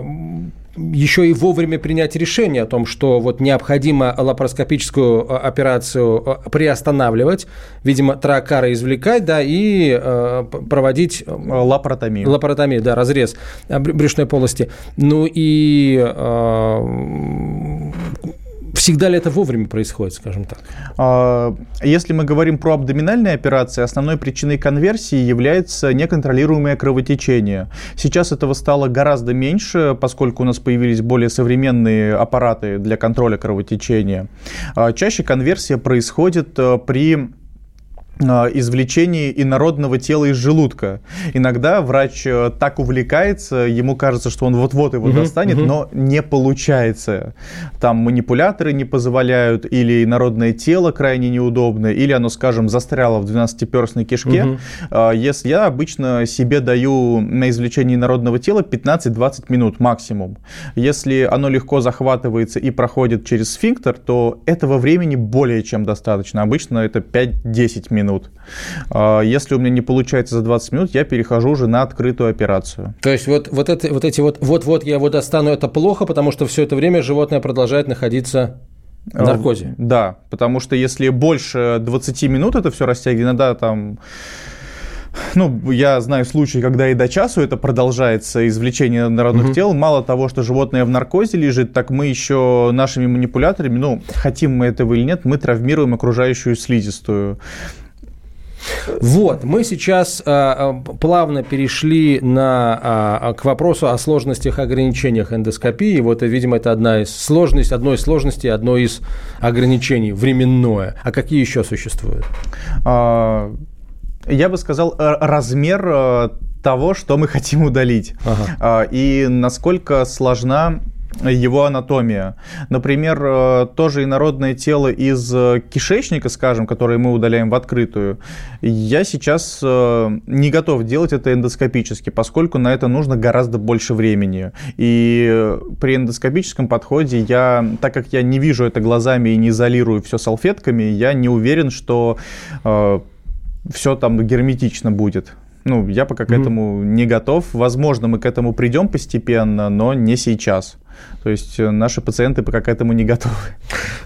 еще 0.76 1.28
и 1.28 1.34
вовремя 1.34 1.78
принять 1.78 2.16
решение 2.16 2.64
о 2.64 2.66
том, 2.66 2.86
что 2.86 3.20
вот 3.20 3.40
необходимо 3.40 4.14
лапароскопическую 4.18 5.22
э, 5.24 5.36
операцию 5.38 6.24
э, 6.26 6.50
приостанавливать, 6.50 7.48
видимо, 7.84 8.16
тракара 8.16 8.72
извлекать, 8.74 9.24
да, 9.26 9.42
и 9.42 9.98
э, 10.02 10.46
проводить 10.70 11.24
э, 11.26 11.32
Лапаротомию. 11.32 12.30
лапаротомию, 12.30 12.82
да, 12.82 12.96
разрез 12.96 13.36
брю- 13.70 13.94
брюшной 13.94 14.26
полости. 14.26 14.72
Ну 14.98 15.28
и 15.32 15.98
э, 16.04 17.73
всегда 18.84 19.08
ли 19.08 19.18
это 19.18 19.30
вовремя 19.30 19.68
происходит, 19.68 20.14
скажем 20.14 20.44
так? 20.44 20.60
А, 20.98 21.56
Если 21.82 22.12
мы 22.12 22.26
говорим 22.26 22.58
про 22.58 22.74
абдоминальные 22.74 23.34
операции, 23.34 23.82
основной 23.82 24.18
причиной 24.18 24.58
конверсии 24.58 25.16
является 25.16 25.94
неконтролируемое 25.94 26.76
кровотечение. 26.76 27.70
Сейчас 27.96 28.34
этого 28.34 28.54
стало 28.54 28.90
гораздо 28.90 29.34
меньше, 29.34 29.98
поскольку 30.00 30.44
у 30.44 30.46
нас 30.46 30.60
появились 30.60 31.02
более 31.02 31.30
современные 31.30 32.16
аппараты 32.16 32.78
для 32.78 32.98
контроля 32.98 33.38
кровотечения. 33.38 34.28
А, 34.76 34.92
Чаще 34.92 35.24
конверсия 35.24 35.78
происходит 35.78 36.60
э, 36.60 36.78
при 36.86 37.30
извлечении 38.20 39.34
инородного 39.36 39.98
тела 39.98 40.26
из 40.26 40.36
желудка. 40.36 41.02
Иногда 41.34 41.82
врач 41.82 42.26
э, 42.26 42.52
так 42.60 42.80
увлекается, 42.80 43.56
ему 43.56 43.96
кажется, 43.96 44.30
что 44.30 44.46
он 44.46 44.56
вот-вот 44.56 44.94
его 44.94 45.10
достанет, 45.12 45.58
но 45.58 45.90
не 45.92 46.22
получается. 46.22 47.34
Там 47.82 47.98
манипуляторы 47.98 48.72
не 48.74 48.86
позволяют, 48.86 49.66
или 49.66 50.04
инородное 50.04 50.54
тело 50.54 50.92
крайне 50.92 51.30
неудобно, 51.30 51.88
или 51.88 52.12
оно, 52.12 52.30
скажем, 52.30 52.70
застряло 52.70 53.20
в 53.20 53.26
12-перстной 53.26 54.06
кишке. 54.06 54.60
А, 54.92 55.12
Если 55.12 55.50
я 55.50 55.66
обычно 55.66 56.26
себе 56.26 56.60
даю 56.60 57.20
на 57.20 57.50
извлечение 57.50 57.96
инородного 57.96 58.40
тела 58.40 58.62
15-20 58.62 59.46
минут 59.50 59.80
максимум. 59.80 60.38
Если 60.76 61.28
оно 61.30 61.50
легко 61.50 61.82
захватывается 61.82 62.60
и 62.60 62.70
проходит 62.72 63.26
через 63.26 63.54
сфинктер, 63.54 63.98
то 63.98 64.42
этого 64.46 64.78
времени 64.78 65.16
более 65.16 65.64
чем 65.64 65.84
достаточно. 65.84 66.42
Обычно 66.42 66.80
это 66.80 67.00
5-10 67.00 67.94
минут. 67.94 68.03
А, 68.90 69.22
Если 69.22 69.56
у 69.56 69.60
меня 69.60 69.70
не 69.70 69.82
получается 69.82 70.36
за 70.36 70.42
20 70.42 70.72
минут, 70.72 70.94
я 70.94 71.04
перехожу 71.04 71.50
уже 71.52 71.68
на 71.68 71.82
открытую 71.82 72.30
операцию. 72.30 72.94
То 73.02 73.10
есть 73.10 73.28
вот, 73.28 73.50
вот, 73.52 73.70
это, 73.70 73.94
вот 73.94 74.06
эти 74.06 74.22
вот, 74.22 74.38
вот-вот 74.42 74.84
я 74.84 74.96
его 74.96 75.10
достану, 75.10 75.50
это 75.50 75.68
плохо, 75.68 76.06
потому 76.06 76.32
что 76.32 76.46
все 76.46 76.64
это 76.64 76.76
время 76.76 77.02
животное 77.02 77.40
продолжает 77.40 77.88
находиться 77.88 78.62
в 79.06 79.22
наркозе. 79.22 79.70
А, 79.72 79.76
Да, 79.78 80.18
потому 80.30 80.60
что 80.60 80.76
если 80.76 81.10
больше 81.10 81.78
20 81.82 82.24
минут 82.24 82.56
это 82.56 82.72
все 82.72 82.86
растягивает, 82.86 83.26
иногда 83.26 83.54
там... 83.56 84.00
Ну, 85.36 85.72
я 85.72 86.02
знаю 86.02 86.26
случаи, 86.26 86.58
когда 86.58 86.90
и 86.90 86.96
до 86.96 87.08
часу 87.08 87.42
это 87.42 87.56
продолжается, 87.56 88.48
извлечение 88.48 89.10
народных 89.10 89.46
Мгм. 89.46 89.54
тел. 89.54 89.74
Мало 89.74 90.04
того, 90.04 90.28
что 90.28 90.42
животное 90.42 90.86
в 90.86 90.90
наркозе 90.90 91.38
лежит, 91.38 91.72
так 91.72 91.92
мы 91.92 92.08
еще 92.08 92.72
нашими 92.74 93.06
манипуляторами, 93.06 93.78
ну, 93.78 94.02
хотим 94.16 94.58
мы 94.58 94.66
этого 94.68 94.96
или 94.96 95.04
нет, 95.04 95.24
мы 95.24 95.38
травмируем 95.38 95.94
окружающую 95.94 96.56
слизистую. 96.56 97.40
Вот, 99.02 99.44
мы 99.44 99.64
сейчас 99.64 100.22
а, 100.26 100.74
плавно 101.00 101.44
перешли 101.44 102.20
на, 102.22 102.80
а, 102.82 103.34
к 103.34 103.46
вопросу 103.46 103.90
о 103.90 103.98
сложностях 103.98 104.60
и 104.60 104.62
ограничениях 104.62 105.34
эндоскопии. 105.34 106.00
Вот, 106.00 106.22
видимо, 106.22 106.58
это 106.58 106.72
одна 106.72 107.02
из 107.02 107.16
сложностей, 107.16 107.76
одной 107.76 107.96
из 107.96 108.02
сложностей, 108.02 108.52
одно 108.52 108.78
из 108.78 109.02
ограничений 109.40 110.14
временное. 110.14 110.96
А 111.04 111.12
какие 111.12 111.40
еще 111.40 111.64
существуют? 111.64 112.26
А, 112.86 113.54
Я 114.28 114.50
бы 114.50 114.58
сказал, 114.58 114.96
размер 114.98 116.32
того, 116.64 116.94
что 116.94 117.18
мы 117.18 117.28
хотим 117.28 117.64
удалить. 117.64 118.14
Ага. 118.26 118.58
А, 118.60 118.82
И 118.90 119.28
насколько 119.28 120.06
сложна 120.06 120.80
его 121.22 121.66
анатомия. 121.66 122.36
Например, 122.70 123.20
э, 123.24 123.68
тоже 123.76 124.04
инородное 124.04 124.54
тело 124.54 124.92
из 124.92 125.34
э, 125.34 125.62
кишечника, 125.70 126.30
скажем, 126.30 126.68
которое 126.68 126.98
мы 126.98 127.12
удаляем 127.12 127.50
в 127.50 127.56
открытую, 127.56 128.20
я 128.62 129.04
сейчас 129.04 129.60
э, 129.64 130.20
не 130.28 130.50
готов 130.50 130.84
делать 130.84 131.14
это 131.14 131.34
эндоскопически, 131.34 132.10
поскольку 132.10 132.58
на 132.58 132.74
это 132.74 132.88
нужно 132.88 133.16
гораздо 133.16 133.58
больше 133.58 133.94
времени. 133.94 134.52
И 134.78 135.58
при 135.80 135.96
эндоскопическом 135.96 136.68
подходе 136.68 137.20
я, 137.20 137.66
так 137.82 137.94
как 137.94 138.08
я 138.12 138.22
не 138.22 138.40
вижу 138.40 138.66
это 138.66 138.80
глазами 138.80 139.30
и 139.30 139.38
не 139.38 139.50
изолирую 139.50 140.02
все 140.02 140.18
салфетками, 140.18 140.84
я 140.84 141.14
не 141.14 141.30
уверен, 141.30 141.70
что 141.70 142.18
все 142.64 143.96
там 143.96 144.26
герметично 144.26 144.92
будет. 144.92 145.36
Ну, 145.66 145.88
я 145.88 146.06
пока 146.06 146.26
к 146.26 146.30
Мгм. 146.30 146.42
этому 146.42 146.84
не 146.84 147.06
готов. 147.06 147.54
Возможно, 147.54 148.08
мы 148.08 148.20
к 148.20 148.26
этому 148.26 148.54
придем 148.54 148.88
постепенно, 148.88 149.70
но 149.70 149.94
не 149.94 150.18
сейчас. 150.18 150.78
То 151.24 151.30
есть 151.30 151.60
э, 151.60 151.72
наши 151.72 152.02
пациенты 152.02 152.42
пока 152.44 152.62
к 152.62 152.68
этому 152.68 152.94
не 152.94 153.06
готовы. 153.06 153.36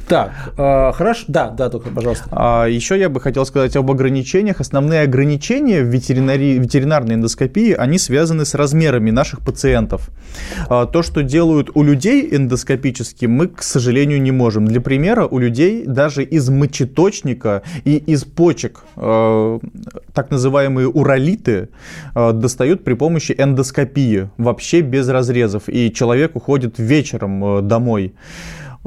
Так, 0.07 0.31
э, 0.57 0.91
хорошо. 0.93 1.25
Да, 1.27 1.49
да, 1.49 1.67
доктор, 1.69 1.91
пожалуйста. 1.93 2.25
А 2.31 2.65
еще 2.65 2.97
я 2.97 3.09
бы 3.09 3.19
хотел 3.19 3.45
сказать 3.45 3.75
об 3.75 3.91
ограничениях. 3.91 4.61
Основные 4.61 5.01
ограничения 5.01 5.81
в 5.81 5.87
ветеринарии, 5.87 6.57
ветеринарной 6.59 7.15
эндоскопии, 7.15 7.73
они 7.73 7.97
связаны 7.97 8.45
с 8.45 8.55
размерами 8.55 9.11
наших 9.11 9.41
пациентов. 9.41 10.09
А, 10.69 10.85
то, 10.85 11.03
что 11.03 11.23
делают 11.23 11.71
у 11.73 11.83
людей 11.83 12.29
эндоскопически, 12.31 13.25
мы, 13.25 13.47
к 13.47 13.63
сожалению, 13.63 14.21
не 14.21 14.31
можем. 14.31 14.65
Для 14.65 14.79
примера, 14.79 15.25
у 15.25 15.39
людей 15.39 15.83
даже 15.85 16.23
из 16.23 16.49
мочеточника 16.49 17.63
и 17.83 17.97
из 17.97 18.23
почек 18.23 18.83
э, 18.95 19.59
так 20.13 20.31
называемые 20.31 20.87
уролиты 20.87 21.69
э, 22.15 22.31
достают 22.31 22.83
при 22.83 22.93
помощи 22.93 23.35
эндоскопии, 23.37 24.29
вообще 24.37 24.81
без 24.81 25.09
разрезов. 25.09 25.63
И 25.67 25.91
человек 25.91 26.35
уходит 26.35 26.76
вечером 26.77 27.59
э, 27.59 27.61
домой. 27.61 28.13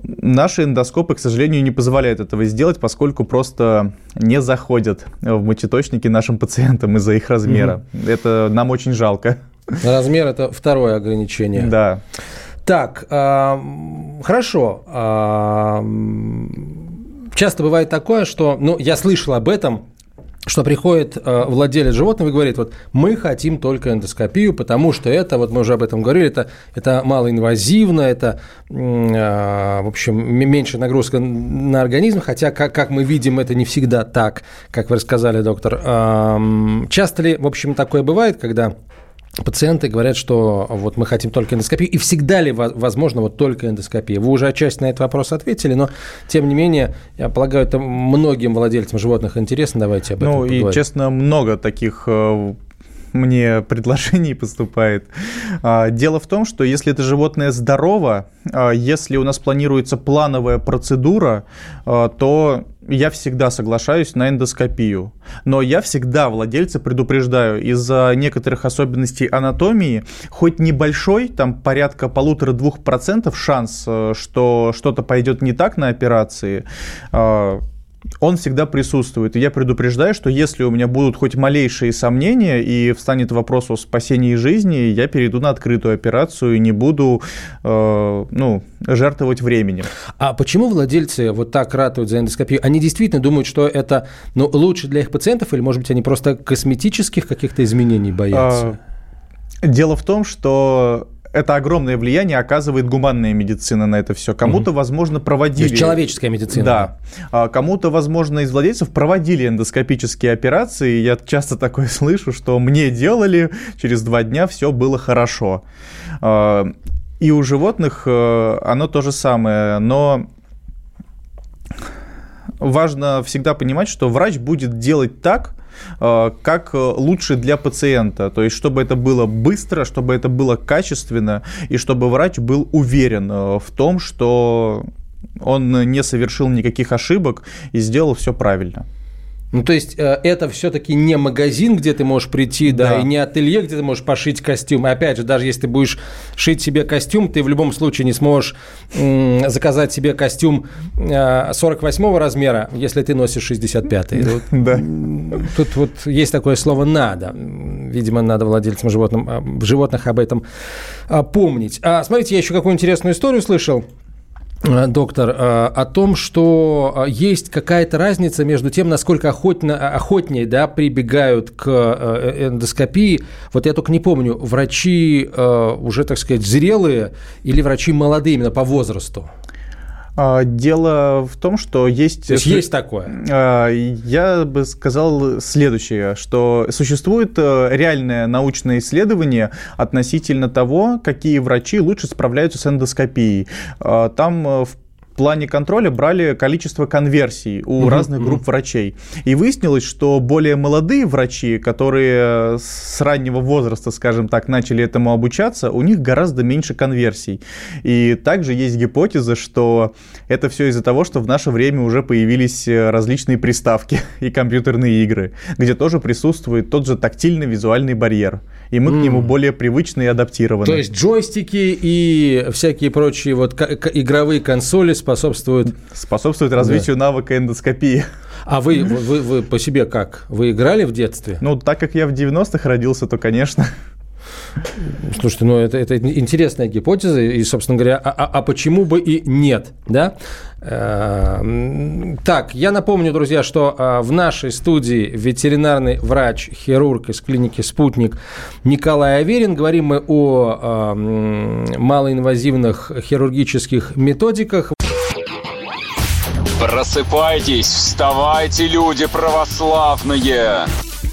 Наши 0.02 0.64
эндоскопы, 0.64 1.14
к 1.14 1.18
сожалению, 1.18 1.62
не 1.62 1.70
позволяют 1.70 2.20
этого 2.20 2.44
сделать, 2.44 2.80
поскольку 2.80 3.24
просто 3.24 3.92
не 4.14 4.40
заходят 4.40 5.04
в 5.20 5.42
мочеточники 5.42 6.08
нашим 6.08 6.38
пациентам 6.38 6.96
из-за 6.96 7.14
их 7.14 7.28
размера. 7.28 7.84
Mm-hmm. 7.92 8.10
Это 8.10 8.48
нам 8.50 8.70
очень 8.70 8.92
жалко. 8.92 9.38
Размер 9.84 10.26
это 10.26 10.50
второе 10.50 10.96
ограничение. 10.96 11.62
Да. 11.62 12.00
Так, 12.64 13.06
э, 13.10 13.58
хорошо. 14.22 14.84
Э, 14.86 15.82
часто 17.34 17.62
бывает 17.62 17.90
такое, 17.90 18.24
что, 18.24 18.56
ну, 18.60 18.78
я 18.78 18.96
слышал 18.96 19.34
об 19.34 19.48
этом, 19.48 19.86
что 20.46 20.64
приходит 20.64 21.16
э, 21.16 21.44
владелец 21.46 21.94
животного 21.94 22.30
и 22.30 22.32
говорит, 22.32 22.56
вот 22.56 22.72
мы 22.92 23.16
хотим 23.16 23.58
только 23.58 23.92
эндоскопию, 23.92 24.54
потому 24.54 24.92
что 24.92 25.10
это, 25.10 25.36
вот 25.36 25.50
мы 25.50 25.60
уже 25.60 25.74
об 25.74 25.82
этом 25.82 26.02
говорили, 26.02 26.28
это, 26.28 26.48
это 26.74 27.02
малоинвазивно, 27.04 28.00
это, 28.00 28.40
э, 28.70 28.72
в 28.72 29.86
общем, 29.86 30.16
меньше 30.16 30.78
нагрузка 30.78 31.18
на 31.18 31.82
организм, 31.82 32.20
хотя, 32.20 32.50
как, 32.50 32.74
как 32.74 32.90
мы 32.90 33.04
видим, 33.04 33.38
это 33.38 33.54
не 33.54 33.64
всегда 33.64 34.04
так, 34.04 34.42
как 34.70 34.88
вы 34.88 34.96
рассказали, 34.96 35.42
доктор. 35.42 35.80
Э, 35.84 36.38
часто 36.88 37.22
ли, 37.22 37.36
в 37.36 37.46
общем, 37.46 37.74
такое 37.74 38.02
бывает, 38.02 38.38
когда 38.40 38.76
пациенты 39.44 39.88
говорят, 39.88 40.16
что 40.16 40.66
вот 40.68 40.96
мы 40.96 41.06
хотим 41.06 41.30
только 41.30 41.54
эндоскопию, 41.54 41.88
и 41.88 41.98
всегда 41.98 42.40
ли 42.40 42.52
возможно 42.52 43.20
вот 43.20 43.36
только 43.36 43.68
эндоскопия? 43.68 44.20
Вы 44.20 44.28
уже 44.28 44.48
отчасти 44.48 44.82
на 44.82 44.86
этот 44.86 45.00
вопрос 45.00 45.32
ответили, 45.32 45.74
но 45.74 45.88
тем 46.28 46.48
не 46.48 46.54
менее, 46.54 46.94
я 47.16 47.28
полагаю, 47.28 47.66
это 47.66 47.78
многим 47.78 48.54
владельцам 48.54 48.98
животных 48.98 49.36
интересно, 49.36 49.80
давайте 49.80 50.14
об 50.14 50.22
этом 50.22 50.32
Ну 50.32 50.40
поговорим. 50.40 50.68
и, 50.68 50.72
честно, 50.72 51.10
много 51.10 51.56
таких 51.56 52.04
э, 52.06 52.54
мне 53.12 53.62
предложений 53.62 54.34
поступает. 54.34 55.08
А, 55.62 55.90
дело 55.90 56.20
в 56.20 56.26
том, 56.26 56.44
что 56.44 56.64
если 56.64 56.92
это 56.92 57.02
животное 57.02 57.50
здорово, 57.50 58.30
а, 58.52 58.70
если 58.70 59.16
у 59.16 59.24
нас 59.24 59.38
планируется 59.38 59.96
плановая 59.96 60.58
процедура, 60.58 61.44
а, 61.84 62.08
то 62.08 62.64
я 62.90 63.10
всегда 63.10 63.50
соглашаюсь 63.50 64.14
на 64.14 64.28
эндоскопию. 64.28 65.12
Но 65.44 65.62
я 65.62 65.80
всегда 65.80 66.28
владельца 66.28 66.80
предупреждаю, 66.80 67.62
из-за 67.62 68.12
некоторых 68.16 68.64
особенностей 68.64 69.26
анатомии, 69.26 70.04
хоть 70.28 70.58
небольшой, 70.58 71.28
там 71.28 71.54
порядка 71.60 72.08
полутора-двух 72.08 72.82
процентов 72.82 73.38
шанс, 73.38 73.84
э, 73.86 74.12
что 74.16 74.72
что-то 74.76 75.02
пойдет 75.02 75.42
не 75.42 75.52
так 75.52 75.76
на 75.76 75.88
операции, 75.88 76.64
он 78.20 78.36
всегда 78.36 78.66
присутствует. 78.66 79.36
И 79.36 79.40
я 79.40 79.50
предупреждаю, 79.50 80.14
что 80.14 80.30
если 80.30 80.62
у 80.64 80.70
меня 80.70 80.88
будут 80.88 81.16
хоть 81.16 81.34
малейшие 81.34 81.92
сомнения 81.92 82.62
и 82.62 82.92
встанет 82.92 83.30
вопрос 83.32 83.70
о 83.70 83.76
спасении 83.76 84.34
жизни, 84.34 84.76
я 84.76 85.06
перейду 85.06 85.40
на 85.40 85.50
открытую 85.50 85.94
операцию 85.94 86.56
и 86.56 86.58
не 86.58 86.72
буду 86.72 87.22
э, 87.62 88.26
ну, 88.30 88.62
жертвовать 88.86 89.42
временем. 89.42 89.84
А 90.18 90.32
почему 90.32 90.68
владельцы 90.68 91.32
вот 91.32 91.50
так 91.50 91.74
ратуют 91.74 92.08
за 92.08 92.18
эндоскопию? 92.18 92.60
Они 92.62 92.80
действительно 92.80 93.22
думают, 93.22 93.46
что 93.46 93.66
это 93.68 94.08
ну, 94.34 94.48
лучше 94.52 94.88
для 94.88 95.00
их 95.00 95.10
пациентов, 95.10 95.52
или, 95.52 95.60
может 95.60 95.82
быть, 95.82 95.90
они 95.90 96.02
просто 96.02 96.36
косметических 96.36 97.26
каких-то 97.26 97.62
изменений 97.64 98.12
боятся? 98.12 98.78
А, 99.62 99.66
дело 99.66 99.96
в 99.96 100.04
том, 100.04 100.24
что 100.24 101.08
это 101.32 101.54
огромное 101.54 101.96
влияние 101.96 102.38
оказывает 102.38 102.88
гуманная 102.88 103.32
медицина 103.32 103.86
на 103.86 103.96
это 103.96 104.14
все. 104.14 104.34
Кому-то, 104.34 104.72
возможно, 104.72 105.20
проводили... 105.20 105.68
То 105.68 105.72
есть 105.72 105.80
человеческая 105.80 106.28
медицина. 106.28 106.64
Да. 106.64 106.98
А 107.30 107.48
кому-то, 107.48 107.90
возможно, 107.90 108.40
из 108.40 108.50
владельцев 108.50 108.90
проводили 108.90 109.46
эндоскопические 109.46 110.32
операции. 110.32 111.00
Я 111.00 111.16
часто 111.16 111.56
такое 111.56 111.86
слышу, 111.88 112.32
что 112.32 112.58
мне 112.58 112.90
делали, 112.90 113.50
через 113.80 114.02
два 114.02 114.22
дня 114.22 114.46
все 114.46 114.72
было 114.72 114.98
хорошо. 114.98 115.64
А, 116.20 116.66
и 117.20 117.30
у 117.30 117.42
животных 117.42 118.04
э, 118.06 118.58
оно 118.62 118.88
то 118.88 119.02
же 119.02 119.12
самое, 119.12 119.78
но 119.78 120.26
важно 122.58 123.22
всегда 123.22 123.54
понимать, 123.54 123.88
что 123.88 124.08
врач 124.08 124.38
будет 124.38 124.78
делать 124.78 125.22
так, 125.22 125.54
как 125.98 126.74
лучше 126.74 127.36
для 127.36 127.56
пациента. 127.56 128.30
То 128.30 128.42
есть, 128.42 128.56
чтобы 128.56 128.82
это 128.82 128.96
было 128.96 129.26
быстро, 129.26 129.84
чтобы 129.84 130.14
это 130.14 130.28
было 130.28 130.56
качественно, 130.56 131.42
и 131.68 131.76
чтобы 131.76 132.08
врач 132.10 132.38
был 132.38 132.68
уверен 132.72 133.30
э, 133.30 133.58
в 133.58 133.70
том, 133.76 133.98
что 133.98 134.84
он 135.40 135.90
не 135.90 136.02
совершил 136.02 136.48
никаких 136.48 136.92
ошибок 136.92 137.42
и 137.72 137.80
сделал 137.80 138.14
все 138.14 138.32
правильно. 138.32 138.84
Ну, 139.52 139.64
то 139.64 139.72
есть, 139.72 139.98
э, 139.98 140.20
это 140.22 140.48
все-таки 140.48 140.94
не 140.94 141.16
магазин, 141.16 141.76
где 141.76 141.92
ты 141.92 142.04
можешь 142.04 142.28
прийти, 142.28 142.70
да. 142.70 142.90
да, 142.90 142.98
и 143.00 143.02
не 143.02 143.16
ателье, 143.16 143.62
где 143.62 143.76
ты 143.76 143.82
можешь 143.82 144.04
пошить 144.04 144.40
костюм. 144.40 144.86
И 144.86 144.90
опять 144.90 145.16
же, 145.16 145.24
даже 145.24 145.46
если 145.46 145.62
ты 145.62 145.66
будешь 145.66 145.98
шить 146.36 146.62
себе 146.62 146.84
костюм, 146.84 147.28
ты 147.28 147.42
в 147.42 147.48
любом 147.48 147.72
случае 147.72 148.04
не 148.04 148.12
сможешь 148.12 148.54
заказать 148.92 149.92
себе 149.92 150.14
костюм 150.14 150.66
48 150.96 152.16
размера, 152.16 152.70
если 152.72 153.02
ты 153.02 153.14
носишь 153.14 153.50
65-й. 153.50 154.40
Да. 154.50 154.80
Тут 155.56 155.76
вот 155.76 155.90
есть 156.06 156.32
такое 156.32 156.56
слово 156.56 156.84
«надо». 156.84 157.34
Видимо, 157.34 158.22
надо 158.22 158.44
владельцам 158.44 158.88
животным, 158.88 159.60
животных 159.60 160.06
об 160.06 160.18
этом 160.20 160.44
а, 161.08 161.22
помнить. 161.22 161.80
А, 161.82 162.04
смотрите, 162.04 162.36
я 162.36 162.40
еще 162.40 162.54
какую 162.54 162.74
интересную 162.74 163.14
историю 163.14 163.42
слышал. 163.42 163.84
Э, 164.62 164.86
доктор, 164.86 165.30
э, 165.30 165.66
о 165.74 165.84
том, 165.86 166.16
что 166.16 167.04
э, 167.06 167.10
есть 167.10 167.50
какая-то 167.50 167.96
разница 167.96 168.44
между 168.44 168.68
тем, 168.70 168.88
насколько 168.88 169.30
охотно, 169.30 169.88
охотнее 169.88 170.46
да, 170.46 170.68
прибегают 170.68 171.50
к 171.50 171.68
эндоскопии. 171.68 173.20
Вот 173.52 173.64
я 173.66 173.72
только 173.72 173.90
не 173.90 174.00
помню, 174.00 174.36
врачи 174.36 175.28
уже, 175.28 176.04
так 176.04 176.18
сказать, 176.18 176.42
зрелые 176.42 177.12
или 177.42 177.62
врачи 177.62 177.92
молодые 177.92 178.34
именно 178.34 178.50
по 178.50 178.64
возрасту? 178.64 179.28
А, 180.16 180.44
дело 180.44 181.26
в 181.30 181.36
том, 181.36 181.56
что 181.56 181.86
есть... 181.86 182.26
То 182.26 182.34
есть 182.34 182.46
есть 182.46 182.70
такое? 182.70 183.24
А, 183.30 183.68
я 183.68 184.44
бы 184.44 184.64
сказал 184.64 185.40
следующее, 185.40 186.14
что 186.16 186.66
существует 186.70 187.32
э, 187.36 187.68
реальное 187.72 188.26
научное 188.26 188.78
исследование 188.78 189.50
относительно 189.76 190.48
того, 190.48 191.00
какие 191.02 191.38
врачи 191.38 191.80
лучше 191.80 192.06
справляются 192.06 192.58
с 192.58 192.66
эндоскопией. 192.66 193.48
А, 193.80 194.08
там 194.08 194.46
э, 194.46 194.64
в 194.64 194.76
плане 195.20 195.46
контроля 195.46 195.90
брали 195.90 196.34
количество 196.34 196.86
конверсий 196.86 197.62
у 197.66 197.80
угу, 197.82 197.88
разных 197.90 198.22
групп 198.22 198.40
угу. 198.40 198.46
врачей. 198.46 198.96
И 199.26 199.34
выяснилось, 199.34 199.82
что 199.82 200.18
более 200.18 200.56
молодые 200.56 201.04
врачи, 201.04 201.58
которые 201.58 202.58
с 202.58 202.98
раннего 203.02 203.40
возраста, 203.40 203.90
скажем 203.90 204.30
так, 204.30 204.48
начали 204.48 204.82
этому 204.82 205.12
обучаться, 205.12 205.70
у 205.70 205.82
них 205.82 206.00
гораздо 206.00 206.42
меньше 206.42 206.72
конверсий. 206.72 207.42
И 207.82 208.14
также 208.14 208.54
есть 208.54 208.78
гипотеза, 208.78 209.36
что 209.36 209.94
это 210.28 210.48
все 210.48 210.68
из-за 210.68 210.82
того, 210.82 211.04
что 211.04 211.20
в 211.20 211.26
наше 211.26 211.50
время 211.50 211.82
уже 211.82 212.02
появились 212.02 212.66
э, 212.66 212.88
различные 212.88 213.36
приставки 213.36 214.00
и 214.20 214.30
компьютерные 214.30 215.04
игры, 215.04 215.32
где 215.58 215.74
тоже 215.74 216.00
присутствует 216.00 216.70
тот 216.70 216.86
же 216.86 216.96
тактильный 216.96 217.46
визуальный 217.46 217.92
барьер. 217.92 218.40
И 218.70 218.78
мы 218.78 218.92
mm. 218.92 219.00
к 219.00 219.04
нему 219.04 219.22
более 219.22 219.52
привычны 219.52 220.04
и 220.04 220.06
адаптированы. 220.06 220.66
То 220.66 220.76
есть 220.76 220.92
джойстики 220.92 221.78
и 221.80 222.46
всякие 222.52 222.90
прочие 222.90 223.34
вот 223.34 223.60
игровые 223.94 224.40
консоли 224.40 224.92
способствуют... 224.92 225.74
Способствуют 225.92 226.52
развитию 226.52 226.96
да. 226.96 227.06
навыка 227.06 227.36
эндоскопии. 227.36 228.04
А 228.44 228.60
вы, 228.60 228.84
вы, 228.84 228.96
вы, 228.96 229.20
вы 229.20 229.42
по 229.42 229.58
себе 229.58 229.86
как? 229.86 230.24
Вы 230.28 230.52
играли 230.52 230.84
в 230.84 230.92
детстве? 230.92 231.38
Ну, 231.40 231.58
так 231.58 231.80
как 231.80 231.94
я 231.94 232.06
в 232.06 232.12
90-х 232.12 232.68
родился, 232.68 233.06
то, 233.06 233.18
конечно. 233.18 233.66
Слушайте, 235.20 235.44
ну 235.44 235.58
это, 235.58 235.78
это 235.78 235.96
интересная 235.96 236.66
гипотеза, 236.66 237.20
и, 237.20 237.42
собственно 237.44 237.78
говоря, 237.78 237.96
а, 237.96 238.10
а, 238.10 238.26
а 238.26 238.42
почему 238.42 238.84
бы 238.84 239.00
и 239.00 239.22
нет, 239.28 239.72
да? 239.86 240.16
Э, 240.62 242.16
так, 242.24 242.54
я 242.54 242.70
напомню, 242.70 243.12
друзья, 243.12 243.42
что 243.42 243.74
э, 243.76 244.00
в 244.02 244.12
нашей 244.12 244.52
студии 244.52 245.10
ветеринарный 245.14 245.98
врач, 245.98 246.50
хирург 246.52 247.08
из 247.08 247.20
клиники 247.20 247.62
«Спутник» 247.62 248.18
Николай 248.64 249.20
Аверин. 249.20 249.54
Говорим 249.54 249.86
мы 249.86 250.02
о 250.06 250.94
э, 250.94 251.78
малоинвазивных 251.78 252.92
хирургических 253.02 253.96
методиках. 253.96 254.72
Просыпайтесь, 256.60 257.66
вставайте, 257.66 258.66
люди 258.66 259.06
православные! 259.06 260.66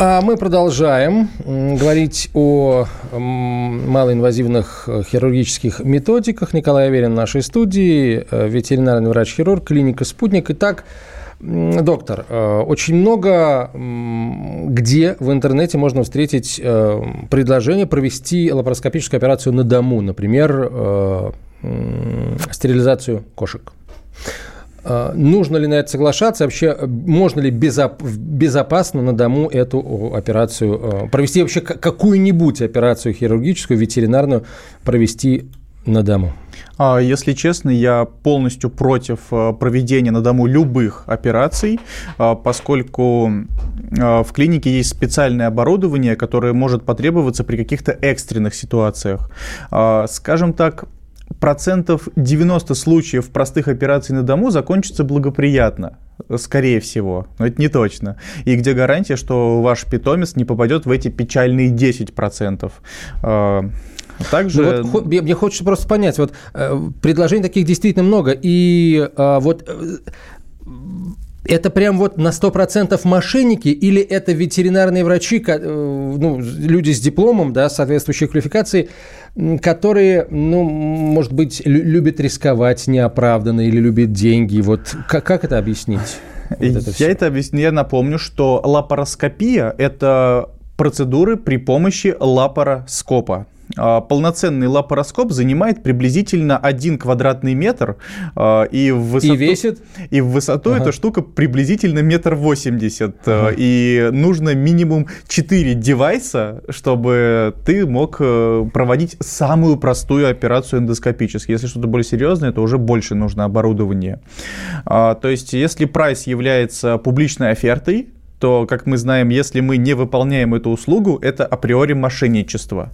А 0.00 0.20
мы 0.20 0.36
продолжаем 0.36 1.28
говорить 1.44 2.30
о 2.32 2.84
малоинвазивных 3.10 4.84
э, 4.86 5.02
хирургических 5.02 5.80
методиках. 5.80 6.54
Николай 6.54 6.86
Аверин 6.86 7.14
в 7.14 7.16
нашей 7.16 7.42
студии, 7.42 8.24
э, 8.30 8.48
ветеринарный 8.48 9.10
врач-хирург, 9.10 9.64
клиника 9.64 10.04
«Спутник». 10.04 10.50
Итак, 10.50 10.84
доктор, 11.40 12.26
э, 12.28 12.60
очень 12.60 12.94
много 12.94 13.70
где 13.74 15.16
в 15.18 15.32
интернете 15.32 15.78
можно 15.78 16.04
встретить 16.04 16.62
предложение 17.28 17.88
провести 17.88 18.52
лапароскопическую 18.52 19.18
операцию 19.18 19.52
на 19.52 19.64
дому, 19.64 20.00
например, 20.00 21.32
стерилизацию 22.52 23.24
кошек. 23.34 23.72
А, 24.88 25.12
Нужно 25.14 25.58
ли 25.58 25.66
на 25.66 25.74
это 25.74 25.90
соглашаться? 25.90 26.44
Вообще, 26.44 26.74
э, 26.78 26.86
можно 26.86 27.40
ли 27.40 27.50
безоп- 27.50 28.02
безопасно 28.02 29.02
на 29.02 29.12
дому 29.12 29.48
эту 29.48 30.12
операцию 30.14 30.80
э, 30.82 31.08
провести? 31.10 31.42
Вообще, 31.42 31.60
какую-нибудь 31.60 32.62
операцию 32.62 33.12
хирургическую, 33.12 33.78
ветеринарную 33.78 34.44
провести 34.84 35.50
на 35.84 36.02
дому? 36.02 36.32
А, 36.78 36.98
Если 37.00 37.34
честно, 37.34 37.68
я 37.68 38.06
полностью 38.06 38.70
против 38.70 39.18
э, 39.30 39.52
проведения 39.52 40.10
на 40.10 40.22
дому 40.22 40.46
любых 40.46 41.04
операций, 41.06 41.80
а, 42.16 42.34
поскольку 42.34 43.30
в 43.90 44.32
клинике 44.34 44.70
есть 44.70 44.90
специальное 44.90 45.46
оборудование, 45.46 46.14
которое 46.14 46.52
может 46.52 46.82
потребоваться 46.84 47.42
при 47.42 47.56
каких-то 47.56 47.92
экстренных 47.92 48.54
ситуациях. 48.54 49.30
Скажем 50.08 50.52
так, 50.52 50.84
процентов 51.40 52.08
90 52.16 52.74
случаев 52.74 53.30
простых 53.30 53.68
операций 53.68 54.14
на 54.14 54.22
дому 54.22 54.50
закончатся 54.50 55.04
благоприятно. 55.04 55.98
Скорее 56.36 56.80
всего, 56.80 57.28
но 57.38 57.46
это 57.46 57.60
не 57.60 57.68
точно. 57.68 58.16
И 58.44 58.56
где 58.56 58.72
гарантия, 58.72 59.16
что 59.16 59.62
ваш 59.62 59.84
питомец 59.84 60.34
не 60.34 60.44
попадет 60.44 60.84
в 60.84 60.90
эти 60.90 61.08
печальные 61.08 61.70
10%? 61.70 62.72
А, 63.22 63.70
Также... 64.30 64.82
Ну 64.82 64.88
вот 64.88 65.06
мне, 65.06 65.34
хочется 65.34 65.64
просто 65.64 65.86
понять, 65.86 66.18
вот 66.18 66.32
э, 66.54 66.76
предложений 67.00 67.42
таких 67.42 67.66
действительно 67.66 68.04
много, 68.04 68.32
и 68.32 69.08
э, 69.16 69.38
вот 69.40 69.64
э, 69.68 69.98
это 71.48 71.70
прям 71.70 71.98
вот 71.98 72.18
на 72.18 72.28
100% 72.28 73.00
мошенники 73.04 73.68
или 73.68 74.00
это 74.02 74.32
ветеринарные 74.32 75.04
врачи, 75.04 75.42
э, 75.46 75.58
ну, 75.58 76.40
люди 76.40 76.90
с 76.92 77.00
дипломом, 77.00 77.52
да, 77.52 77.68
соответствующей 77.70 78.26
квалификации, 78.26 78.88
которые, 79.62 80.26
ну, 80.30 80.62
может 80.62 81.32
быть, 81.32 81.62
лю- 81.64 81.82
любят 81.84 82.20
рисковать 82.20 82.86
неоправданно 82.86 83.62
или 83.62 83.78
любят 83.78 84.12
деньги. 84.12 84.60
Вот 84.60 84.94
как, 85.08 85.24
как 85.24 85.44
это 85.44 85.58
объяснить? 85.58 86.18
Вот 86.50 86.60
это 86.60 86.78
я 86.78 86.92
всё. 86.92 87.08
это 87.08 87.26
объясню. 87.26 87.60
Я 87.60 87.72
напомню, 87.72 88.18
что 88.18 88.60
лапароскопия– 88.64 89.74
это 89.78 90.50
процедуры 90.76 91.36
при 91.36 91.56
помощи 91.56 92.14
лапароскопа. 92.18 93.46
А, 93.76 94.00
Полноценный 94.00 94.66
лапароскоп 94.66 95.30
занимает 95.32 95.82
приблизительно 95.82 96.56
1 96.56 96.98
квадратный 96.98 97.54
метр, 97.54 97.96
а, 98.34 98.64
и 98.64 98.90
в 98.90 99.00
высоту, 99.10 99.34
И 99.34 99.36
весит? 99.36 99.80
и 100.10 100.20
в 100.20 100.28
высоту 100.28 100.70
Ага. 100.72 100.82
эта 100.82 100.92
штука 100.92 101.20
приблизительно 101.22 101.98
метр 102.00 102.34
восемьдесят. 102.34 103.16
а, 103.26 103.48
Ага. 103.48 103.54
И 103.58 104.08
нужно 104.12 104.54
минимум 104.54 105.06
4 105.28 105.74
девайса, 105.74 106.62
чтобы 106.70 107.54
ты 107.66 107.86
мог 107.86 108.16
э, 108.20 108.66
проводить 108.72 109.16
самую 109.20 109.76
простую 109.76 110.30
операцию 110.30 110.80
эндоскопически. 110.80 111.50
Если 111.50 111.66
что-то 111.66 111.88
более 111.88 112.04
серьезное, 112.04 112.52
то 112.52 112.62
уже 112.62 112.78
больше 112.78 113.14
нужно 113.14 113.44
оборудование. 113.44 114.20
То 114.86 115.18
есть, 115.24 115.52
если 115.52 115.84
прайс 115.84 116.26
является 116.26 116.96
публичной 116.98 117.50
офертой, 117.50 118.08
то, 118.38 118.66
как 118.66 118.86
мы 118.86 118.96
знаем, 118.98 119.30
если 119.30 119.60
мы 119.60 119.76
не 119.76 119.94
выполняем 119.94 120.54
эту 120.54 120.70
услугу, 120.70 121.18
это 121.20 121.44
априори 121.44 121.92
мошенничество. 121.94 122.90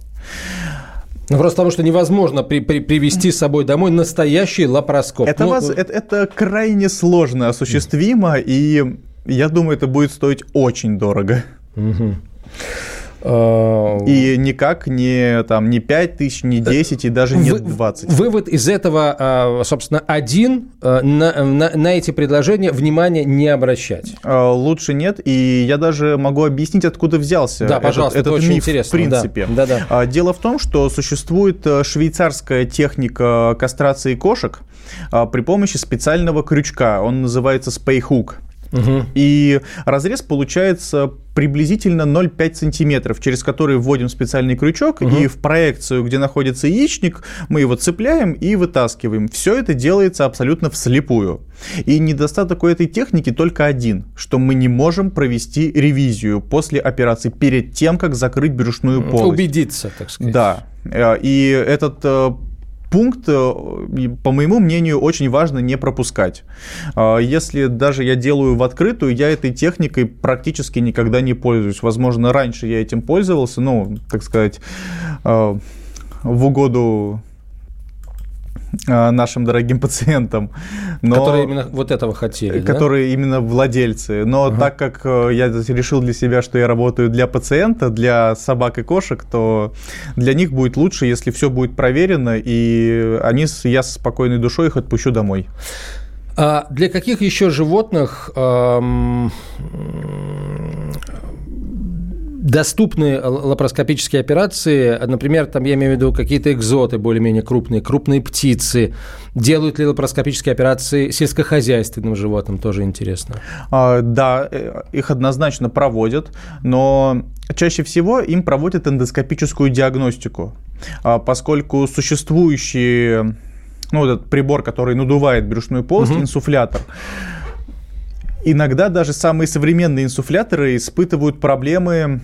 Ну, 1.29 1.37
просто 1.37 1.55
потому 1.57 1.71
что 1.71 1.83
невозможно 1.83 2.43
при- 2.43 2.59
при- 2.59 2.79
привезти 2.81 3.31
с 3.31 3.37
собой 3.37 3.65
домой 3.65 3.91
настоящий 3.91 4.67
лапароскоп. 4.67 5.27
Это, 5.27 5.45
Ну, 5.45 5.49
воз- 5.49 5.69
это, 5.69 5.91
это 5.93 6.27
крайне 6.27 6.89
сложно 6.89 7.49
осуществимо, 7.49 8.35
и 8.37 8.97
я 9.25 9.49
думаю, 9.49 9.77
это 9.77 9.87
будет 9.87 10.11
стоить 10.11 10.43
очень 10.53 10.97
дорого. 10.99 11.43
мгм. 11.75 12.21
А, 13.27 13.97
И 14.05 14.37
никак 14.37 14.87
не, 14.87 15.43
там, 15.43 15.69
не 15.69 15.79
5 15.79 16.17
тысяч, 16.17 16.43
не 16.43 16.59
10 16.59 17.05
и 17.05 17.09
даже 17.09 17.37
не 17.37 17.51
Вы- 17.51 17.59
20. 17.59 18.11
Вывод 18.11 18.47
из 18.47 18.69
этого, 18.69 19.15
а, 19.17 19.61
собственно, 19.63 19.99
один. 20.05 20.69
На, 20.81 21.01
на- 21.01 21.71
на 21.75 21.97
эти 21.97 22.11
предложения 22.11 22.71
внимания 22.71 23.25
не 23.25 23.47
обращать. 23.47 24.13
Лучше 24.23 24.93
нет, 24.93 25.19
и 25.25 25.65
я 25.67 25.77
даже 25.77 26.17
могу 26.17 26.45
объяснить, 26.45 26.85
откуда 26.85 27.17
взялся 27.17 27.65
Да, 27.65 27.75
этот, 27.75 27.83
пожалуйста, 27.83 28.19
это 28.19 28.29
этот 28.29 28.39
очень 28.43 28.53
миф 28.53 28.57
интересно, 28.63 28.89
в 28.89 28.91
принципе. 28.91 29.47
да, 29.49 29.65
да, 29.65 29.79
да. 29.89 30.05
Дело 30.05 30.33
в 30.33 30.37
том, 30.37 30.59
что 30.59 30.89
существует 30.89 31.65
э, 31.65 31.83
швейцарская 31.83 32.65
техника 32.65 33.55
кастрации 33.57 34.15
кошек 34.15 34.59
а, 35.11 35.25
при 35.25 35.41
помощи 35.41 35.77
специального 35.77 36.43
крючка. 36.43 37.01
Он 37.01 37.23
называется 37.23 37.71
спейхук. 37.71 38.37
И 39.15 39.61
разрез 39.85 40.21
получается 40.21 41.11
приблизительно 41.33 42.03
0,5 42.03 42.53
сантиметров, 42.53 43.19
через 43.19 43.43
который 43.43 43.77
вводим 43.77 44.07
специальный 44.09 44.55
крючок, 44.55 45.01
и 45.01 45.27
в 45.27 45.37
проекцию, 45.37 46.03
где 46.03 46.17
находится 46.17 46.67
яичник, 46.67 47.23
мы 47.49 47.59
его 47.59 47.75
цепляем 47.75 48.31
и 48.33 48.55
вытаскиваем. 48.55 49.27
Все 49.27 49.59
это 49.59 49.73
делается 49.73 50.25
абсолютно 50.25 50.69
вслепую. 50.69 51.41
И 51.85 51.99
недостаток 51.99 52.63
у 52.63 52.67
этой 52.67 52.87
техники 52.87 53.31
только 53.31 53.65
один, 53.65 54.05
что 54.15 54.39
мы 54.39 54.55
не 54.55 54.67
можем 54.67 55.11
провести 55.11 55.71
ревизию 55.71 56.41
после 56.41 56.79
операции 56.79 57.29
перед 57.29 57.73
тем, 57.73 57.97
как 57.97 58.15
закрыть 58.15 58.53
брюшную 58.53 59.01
полость. 59.01 59.33
Убедиться, 59.33 59.91
так 59.97 60.09
сказать. 60.09 60.33
Да. 60.33 60.63
Э, 60.85 61.17
И 61.21 61.49
этот 61.49 61.99
э, 62.03 62.31
пункт, 62.89 63.27
э, 63.27 63.53
по 64.23 64.31
моему 64.31 64.59
мнению, 64.59 64.99
очень 64.99 65.29
важно 65.29 65.59
не 65.59 65.77
пропускать. 65.77 66.43
А, 66.95 67.17
Если 67.17 67.67
даже 67.67 68.03
я 68.03 68.15
делаю 68.15 68.55
в 68.55 68.63
открытую, 68.63 69.15
я 69.15 69.29
этой 69.29 69.51
техникой 69.51 70.05
практически 70.05 70.79
никогда 70.79 71.21
не 71.21 71.33
пользуюсь. 71.33 71.81
Возможно, 71.81 72.33
раньше 72.33 72.67
я 72.67 72.81
этим 72.81 73.01
пользовался, 73.01 73.61
ну, 73.61 73.97
так 74.09 74.23
сказать, 74.23 74.59
э, 75.23 75.59
в 76.23 76.45
угоду 76.45 77.21
нашим 78.87 79.45
дорогим 79.45 79.79
пациентам. 79.79 80.51
Но... 81.01 81.15
Которые 81.15 81.43
именно 81.43 81.67
вот 81.71 81.91
этого 81.91 82.13
хотели. 82.13 82.59
да? 82.59 82.73
которые 82.73 83.13
именно 83.13 83.41
владельцы. 83.41 84.25
Но 84.25 84.55
так 84.55 84.77
как 84.77 85.01
э, 85.03 85.29
я 85.33 85.47
решил 85.47 86.01
для 86.01 86.13
себя, 86.13 86.41
что 86.41 86.57
я 86.57 86.67
работаю 86.67 87.09
для 87.09 87.27
пациента, 87.27 87.89
для 87.89 88.35
собак 88.35 88.77
и 88.79 88.83
кошек, 88.83 89.23
то 89.29 89.73
для 90.15 90.33
них 90.33 90.51
будет 90.51 90.77
лучше, 90.77 91.05
если 91.05 91.31
все 91.31 91.49
будет 91.49 91.75
проверено, 91.75 92.37
и 92.37 93.19
они, 93.23 93.45
я 93.63 93.83
с 93.83 93.93
спокойной 93.93 94.37
душой 94.37 94.67
их 94.67 94.77
отпущу 94.77 95.11
домой. 95.11 95.47
А 96.37 96.67
для 96.69 96.89
каких 96.89 97.21
еще 97.21 97.49
животных 97.49 98.29
ам, 98.35 99.31
доступны 102.45 103.19
лапароскопические 103.19 104.19
операции? 104.19 104.97
Например, 105.03 105.47
там 105.47 105.63
я 105.63 105.73
имею 105.73 105.93
в 105.93 105.95
виду 105.95 106.13
какие-то 106.13 106.53
экзоты 106.53 106.99
более-менее 106.99 107.41
крупные, 107.41 107.81
крупные 107.81 108.21
птицы. 108.21 108.93
Делают 109.33 109.79
ли 109.79 109.87
лапароскопические 109.87 110.53
операции 110.53 111.09
сельскохозяйственным 111.09 112.15
животным? 112.15 112.59
Тоже 112.59 112.83
интересно. 112.83 113.35
А, 113.71 114.01
Да, 114.01 114.47
э, 114.51 114.83
их 114.91 115.09
однозначно 115.09 115.69
проводят, 115.69 116.31
но 116.61 117.23
чаще 117.55 117.83
всего 117.83 118.19
им 118.19 118.43
проводят 118.43 118.87
эндоскопическую 118.87 119.71
диагностику, 119.71 120.53
А, 121.03 121.17
поскольку 121.17 121.87
существующие, 121.87 123.35
ну, 123.91 124.05
этот 124.05 124.29
прибор, 124.29 124.61
который 124.61 124.93
надувает 124.93 125.47
брюшную 125.47 125.83
полость, 125.83 126.11
инсуфлятор, 126.11 126.81
Иногда 128.47 128.89
даже 128.89 129.11
самые 129.11 129.47
современные 129.47 130.05
инсуфляторы 130.05 130.75
испытывают 130.75 131.39
проблемы 131.39 132.21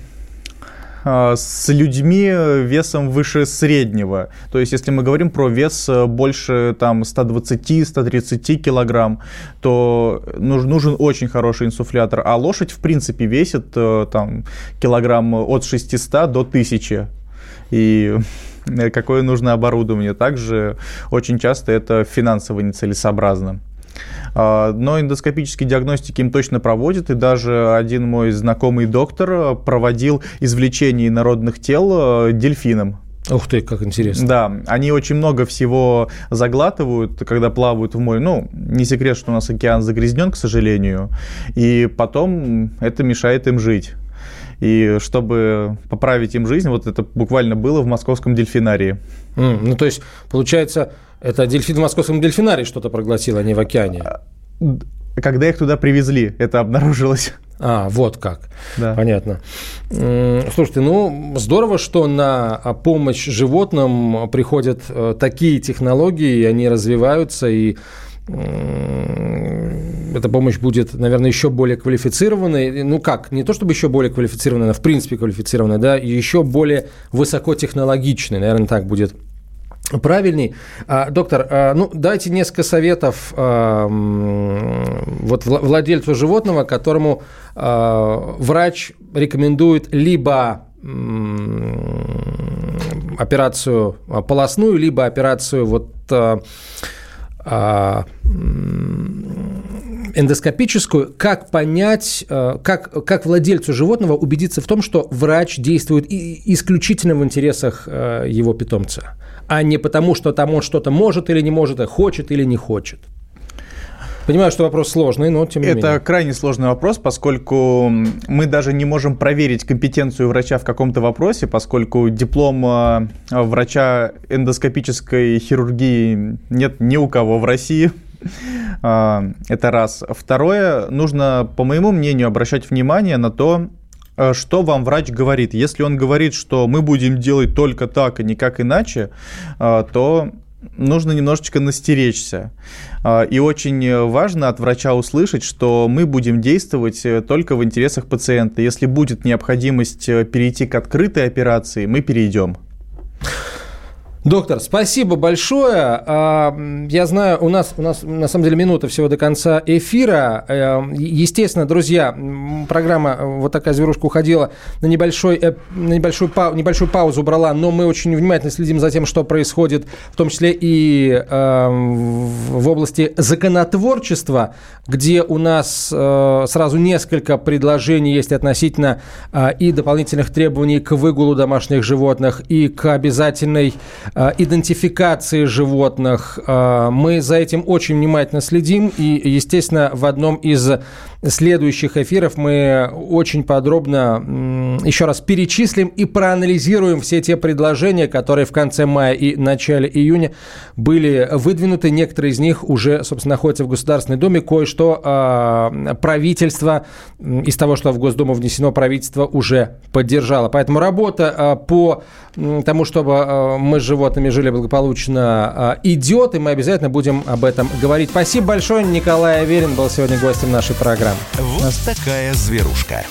с 1.03 1.69
людьми 1.69 2.25
весом 2.63 3.09
выше 3.09 3.45
среднего. 3.45 4.29
То 4.51 4.59
есть, 4.59 4.71
если 4.71 4.91
мы 4.91 5.03
говорим 5.03 5.29
про 5.29 5.47
вес 5.49 5.89
э, 5.89 6.05
больше 6.05 6.75
там 6.79 7.01
120-130 7.01 8.55
килограмм, 8.55 9.19
то 9.61 10.23
нужен 10.37 10.95
очень 10.99 11.27
хороший 11.27 11.67
инсуфлятор. 11.67 12.21
А 12.25 12.35
лошадь, 12.35 12.71
в 12.71 12.79
принципе, 12.79 13.25
весит 13.25 13.67
э, 13.75 14.05
там 14.11 14.45
килограмм 14.79 15.33
от 15.33 15.63
600 15.63 16.31
до 16.31 16.41
1000. 16.41 17.07
И 17.71 18.17
э, 18.67 18.89
какое 18.89 19.21
нужно 19.21 19.53
оборудование. 19.53 20.13
Также 20.13 20.77
очень 21.09 21.39
часто 21.39 21.71
это 21.71 22.03
финансово 22.03 22.59
нецелесообразно. 22.61 23.59
А, 24.33 24.71
но 24.73 24.99
эндоскопические 24.99 25.67
диагностики 25.67 26.21
им 26.21 26.31
точно 26.31 26.59
проводят, 26.59 27.09
и 27.09 27.15
даже 27.15 27.73
один 27.75 28.07
мой 28.07 28.31
знакомый 28.31 28.85
доктор 28.85 29.55
проводил 29.55 30.23
извлечение 30.39 31.11
народных 31.11 31.59
тел 31.59 32.27
э, 32.27 32.31
дельфином. 32.33 32.99
Ух 33.29 33.47
ты, 33.47 33.61
как 33.61 33.83
интересно. 33.83 34.27
Да, 34.27 34.51
они 34.65 34.91
очень 34.91 35.15
много 35.15 35.45
всего 35.45 36.09
заглатывают, 36.31 37.23
когда 37.25 37.49
плавают 37.51 37.93
в 37.93 37.99
море. 37.99 38.19
Ну, 38.19 38.49
не 38.51 38.83
секрет, 38.83 39.15
что 39.15 39.31
у 39.31 39.33
нас 39.33 39.49
океан 39.49 39.83
загрязнен, 39.83 40.31
к 40.31 40.35
сожалению, 40.35 41.09
и 41.55 41.87
потом 41.95 42.71
это 42.79 43.03
мешает 43.03 43.47
им 43.47 43.59
жить. 43.59 43.93
И 44.61 44.97
чтобы 44.99 45.77
поправить 45.89 46.35
им 46.35 46.47
жизнь, 46.47 46.69
вот 46.69 46.87
это 46.87 47.03
буквально 47.03 47.55
было 47.55 47.81
в 47.81 47.87
московском 47.87 48.35
дельфинарии. 48.35 48.97
Mm, 49.35 49.59
ну, 49.61 49.75
то 49.75 49.85
есть, 49.85 50.01
получается, 50.29 50.93
это 51.19 51.47
дельфин 51.47 51.75
в 51.77 51.79
московском 51.79 52.21
дельфинарии 52.21 52.63
что-то 52.63 52.89
проглотил, 52.89 53.37
а 53.37 53.43
не 53.43 53.53
в 53.53 53.59
океане. 53.59 54.03
Когда 55.15 55.49
их 55.49 55.57
туда 55.57 55.77
привезли, 55.77 56.35
это 56.37 56.59
обнаружилось. 56.59 57.33
А, 57.59 57.89
вот 57.89 58.17
как. 58.17 58.49
Да. 58.77 58.95
Понятно. 58.95 59.41
Слушайте, 59.89 60.81
ну, 60.81 61.33
здорово, 61.37 61.77
что 61.77 62.07
на 62.07 62.57
помощь 62.83 63.25
животным 63.25 64.29
приходят 64.31 64.81
э, 64.89 65.15
такие 65.19 65.59
технологии, 65.59 66.37
и 66.37 66.45
они 66.45 66.69
развиваются, 66.69 67.47
и 67.47 67.77
эта 70.11 70.29
помощь 70.29 70.59
будет, 70.59 70.93
наверное, 70.93 71.27
еще 71.27 71.49
более 71.49 71.77
квалифицированной. 71.77 72.83
Ну 72.83 72.99
как, 72.99 73.31
не 73.31 73.43
то 73.43 73.53
чтобы 73.53 73.73
еще 73.73 73.89
более 73.89 74.11
квалифицированной, 74.11 74.67
она 74.67 74.73
в 74.73 74.81
принципе 74.81 75.17
квалифицированная, 75.17 75.77
да, 75.77 75.95
еще 75.95 76.43
более 76.43 76.87
высокотехнологичной, 77.11 78.39
наверное, 78.39 78.67
так 78.67 78.85
будет 78.85 79.13
правильней. 79.99 80.55
А, 80.87 81.09
доктор, 81.09 81.47
а, 81.49 81.73
ну 81.73 81.89
дайте 81.93 82.29
несколько 82.29 82.63
советов 82.63 83.33
а, 83.35 83.87
вот 83.87 85.45
владельцу 85.45 86.15
животного, 86.15 86.63
которому 86.63 87.23
врач 87.53 88.93
рекомендует 89.13 89.93
либо 89.93 90.67
операцию 93.17 93.97
полостную, 94.27 94.77
либо 94.77 95.05
операцию 95.05 95.65
вот 95.65 95.87
эндоскопическую, 100.15 101.13
как 101.17 101.51
понять, 101.51 102.25
как, 102.27 103.05
как 103.05 103.25
владельцу 103.25 103.73
животного 103.73 104.13
убедиться 104.13 104.61
в 104.61 104.65
том, 104.65 104.81
что 104.81 105.07
врач 105.11 105.57
действует 105.57 106.05
исключительно 106.09 107.15
в 107.15 107.23
интересах 107.23 107.87
его 107.87 108.53
питомца? 108.53 109.15
а 109.51 109.63
не 109.63 109.77
потому, 109.77 110.15
что 110.15 110.31
там 110.31 110.53
он 110.53 110.61
что-то 110.61 110.91
может 110.91 111.29
или 111.29 111.41
не 111.41 111.51
может, 111.51 111.81
а 111.81 111.85
хочет 111.85 112.31
или 112.31 112.45
не 112.45 112.55
хочет? 112.55 112.99
Понимаю, 114.25 114.49
что 114.49 114.63
вопрос 114.63 114.87
сложный, 114.87 115.29
но 115.29 115.45
тем 115.45 115.63
не 115.63 115.67
Это 115.67 115.75
менее. 115.75 115.95
Это 115.95 116.05
крайне 116.05 116.33
сложный 116.33 116.67
вопрос, 116.69 116.99
поскольку 116.99 117.89
мы 117.89 118.45
даже 118.45 118.71
не 118.71 118.85
можем 118.85 119.17
проверить 119.17 119.65
компетенцию 119.65 120.29
врача 120.29 120.57
в 120.57 120.63
каком-то 120.63 121.01
вопросе, 121.01 121.47
поскольку 121.47 122.09
диплом 122.09 122.65
а, 122.65 123.07
врача 123.29 124.13
эндоскопической 124.29 125.37
хирургии 125.39 126.37
нет 126.49 126.79
ни 126.79 126.95
у 126.95 127.09
кого 127.09 127.37
в 127.37 127.43
России. 127.43 127.91
А, 128.83 129.23
это 129.47 129.69
раз. 129.69 130.03
Второе, 130.09 130.89
нужно, 130.89 131.47
по 131.55 131.63
моему 131.63 131.91
мнению, 131.91 132.27
обращать 132.27 132.69
внимание 132.69 133.17
на 133.17 133.29
то, 133.29 133.69
Э, 134.21 134.33
что 134.33 134.61
вам 134.61 134.83
врач 134.83 135.09
говорит. 135.09 135.53
Если 135.53 135.83
он 135.83 135.97
говорит, 135.97 136.33
что 136.33 136.67
мы 136.67 136.81
будем 136.81 137.19
делать 137.19 137.55
только 137.55 137.87
так 137.87 138.19
и 138.19 138.23
никак 138.23 138.59
иначе, 138.59 139.09
э, 139.59 139.83
то 139.91 140.31
нужно 140.77 141.11
немножечко 141.13 141.59
настеречься. 141.59 142.51
Э, 143.03 143.25
и 143.25 143.39
очень 143.39 144.05
важно 144.05 144.49
от 144.49 144.59
врача 144.59 144.93
услышать, 144.93 145.43
что 145.43 145.87
мы 145.89 146.05
будем 146.05 146.41
действовать 146.41 147.03
только 147.27 147.55
в 147.55 147.63
интересах 147.63 148.05
пациента. 148.05 148.61
Если 148.61 148.85
будет 148.85 149.25
необходимость 149.25 150.05
перейти 150.05 150.67
к 150.67 150.75
открытой 150.75 151.25
операции, 151.25 151.85
мы 151.85 152.01
перейдем. 152.01 152.57
Доктор, 154.23 154.59
спасибо 154.59 155.15
большое. 155.15 155.73
А, 156.05 156.55
я 156.89 157.07
знаю, 157.07 157.39
у 157.41 157.49
нас, 157.49 157.73
у 157.77 157.81
нас 157.81 158.03
на 158.03 158.27
самом 158.27 158.43
деле 158.43 158.55
минута 158.55 158.87
всего 158.87 159.07
до 159.07 159.17
конца 159.17 159.63
эфира. 159.65 160.45
Э, 160.47 160.83
естественно, 160.95 161.65
друзья, 161.65 162.15
программа 162.69 163.17
э, 163.19 163.25
вот 163.39 163.51
такая 163.51 163.73
зверушка 163.73 164.05
уходила 164.05 164.51
на, 164.79 164.85
небольшой, 164.85 165.39
э, 165.41 165.55
на 165.71 165.93
небольшую, 165.93 166.29
пау, 166.29 166.53
небольшую 166.53 166.87
паузу 166.87 167.23
брала, 167.23 167.51
но 167.55 167.71
мы 167.71 167.87
очень 167.87 168.15
внимательно 168.15 168.51
следим 168.51 168.79
за 168.79 168.91
тем, 168.91 169.07
что 169.07 169.23
происходит, 169.23 169.87
в 170.11 170.15
том 170.15 170.29
числе 170.29 170.55
и 170.59 171.23
в 171.31 172.67
области 172.67 173.13
законотворчества, 173.17 174.53
где 174.87 175.23
у 175.23 175.37
нас 175.37 175.87
сразу 175.87 176.77
несколько 176.77 177.37
предложений 177.37 178.13
есть 178.13 178.31
относительно 178.31 179.01
и 179.59 179.71
дополнительных 179.71 180.31
требований 180.31 180.79
к 180.79 180.91
выгулу 180.91 181.35
домашних 181.35 181.83
животных, 181.83 182.41
и 182.49 182.67
к 182.67 182.85
обязательной 182.93 183.73
Э, 184.10 184.10
идентификации 184.15 185.45
животных. 185.45 186.37
Э, 186.45 186.89
мы 186.91 187.21
за 187.21 187.37
этим 187.37 187.63
очень 187.65 187.95
внимательно 187.95 188.41
следим. 188.41 188.91
И, 188.97 189.21
естественно, 189.29 189.91
в 189.93 190.05
одном 190.05 190.35
из 190.35 190.69
следующих 191.25 191.97
эфиров 191.97 192.35
мы 192.35 192.89
очень 192.93 193.43
подробно 193.43 194.79
еще 194.83 195.05
раз 195.05 195.21
перечислим 195.21 195.87
и 195.89 196.05
проанализируем 196.05 196.99
все 196.99 197.21
те 197.21 197.37
предложения, 197.37 198.07
которые 198.07 198.45
в 198.45 198.51
конце 198.51 198.87
мая 198.87 199.13
и 199.13 199.35
начале 199.35 199.87
июня 199.87 200.31
были 200.75 201.29
выдвинуты. 201.31 201.91
Некоторые 201.91 202.31
из 202.31 202.39
них 202.39 202.67
уже, 202.67 203.03
собственно, 203.03 203.35
находятся 203.35 203.63
в 203.65 203.67
Государственной 203.67 204.17
Думе. 204.17 204.41
Кое-что 204.41 205.01
э, 205.03 205.95
правительство 206.01 206.85
из 207.19 207.55
того, 207.55 207.75
что 207.75 207.91
в 207.91 207.99
Госдуму 207.99 208.33
внесено, 208.33 208.71
правительство 208.71 209.25
уже 209.25 209.77
поддержало. 209.91 210.49
Поэтому 210.49 210.79
работа 210.79 211.61
по 211.67 212.03
тому, 212.65 212.85
чтобы 212.85 213.57
мы 213.59 213.79
с 213.79 213.83
животными 214.01 214.29
жили 214.29 214.49
благополучно, 214.49 215.77
идет, 215.83 216.33
и 216.33 216.39
мы 216.39 216.51
обязательно 216.51 216.89
будем 216.89 217.23
об 217.27 217.45
этом 217.45 217.69
говорить. 217.79 218.09
Спасибо 218.09 218.47
большое. 218.47 218.83
Николай 218.83 219.41
Аверин 219.41 219.75
был 219.75 219.91
сегодня 219.91 220.17
гостем 220.17 220.51
нашей 220.51 220.75
программы. 220.75 221.19
Вот 221.37 221.73
такая 221.85 222.33
зверушка. 222.33 223.05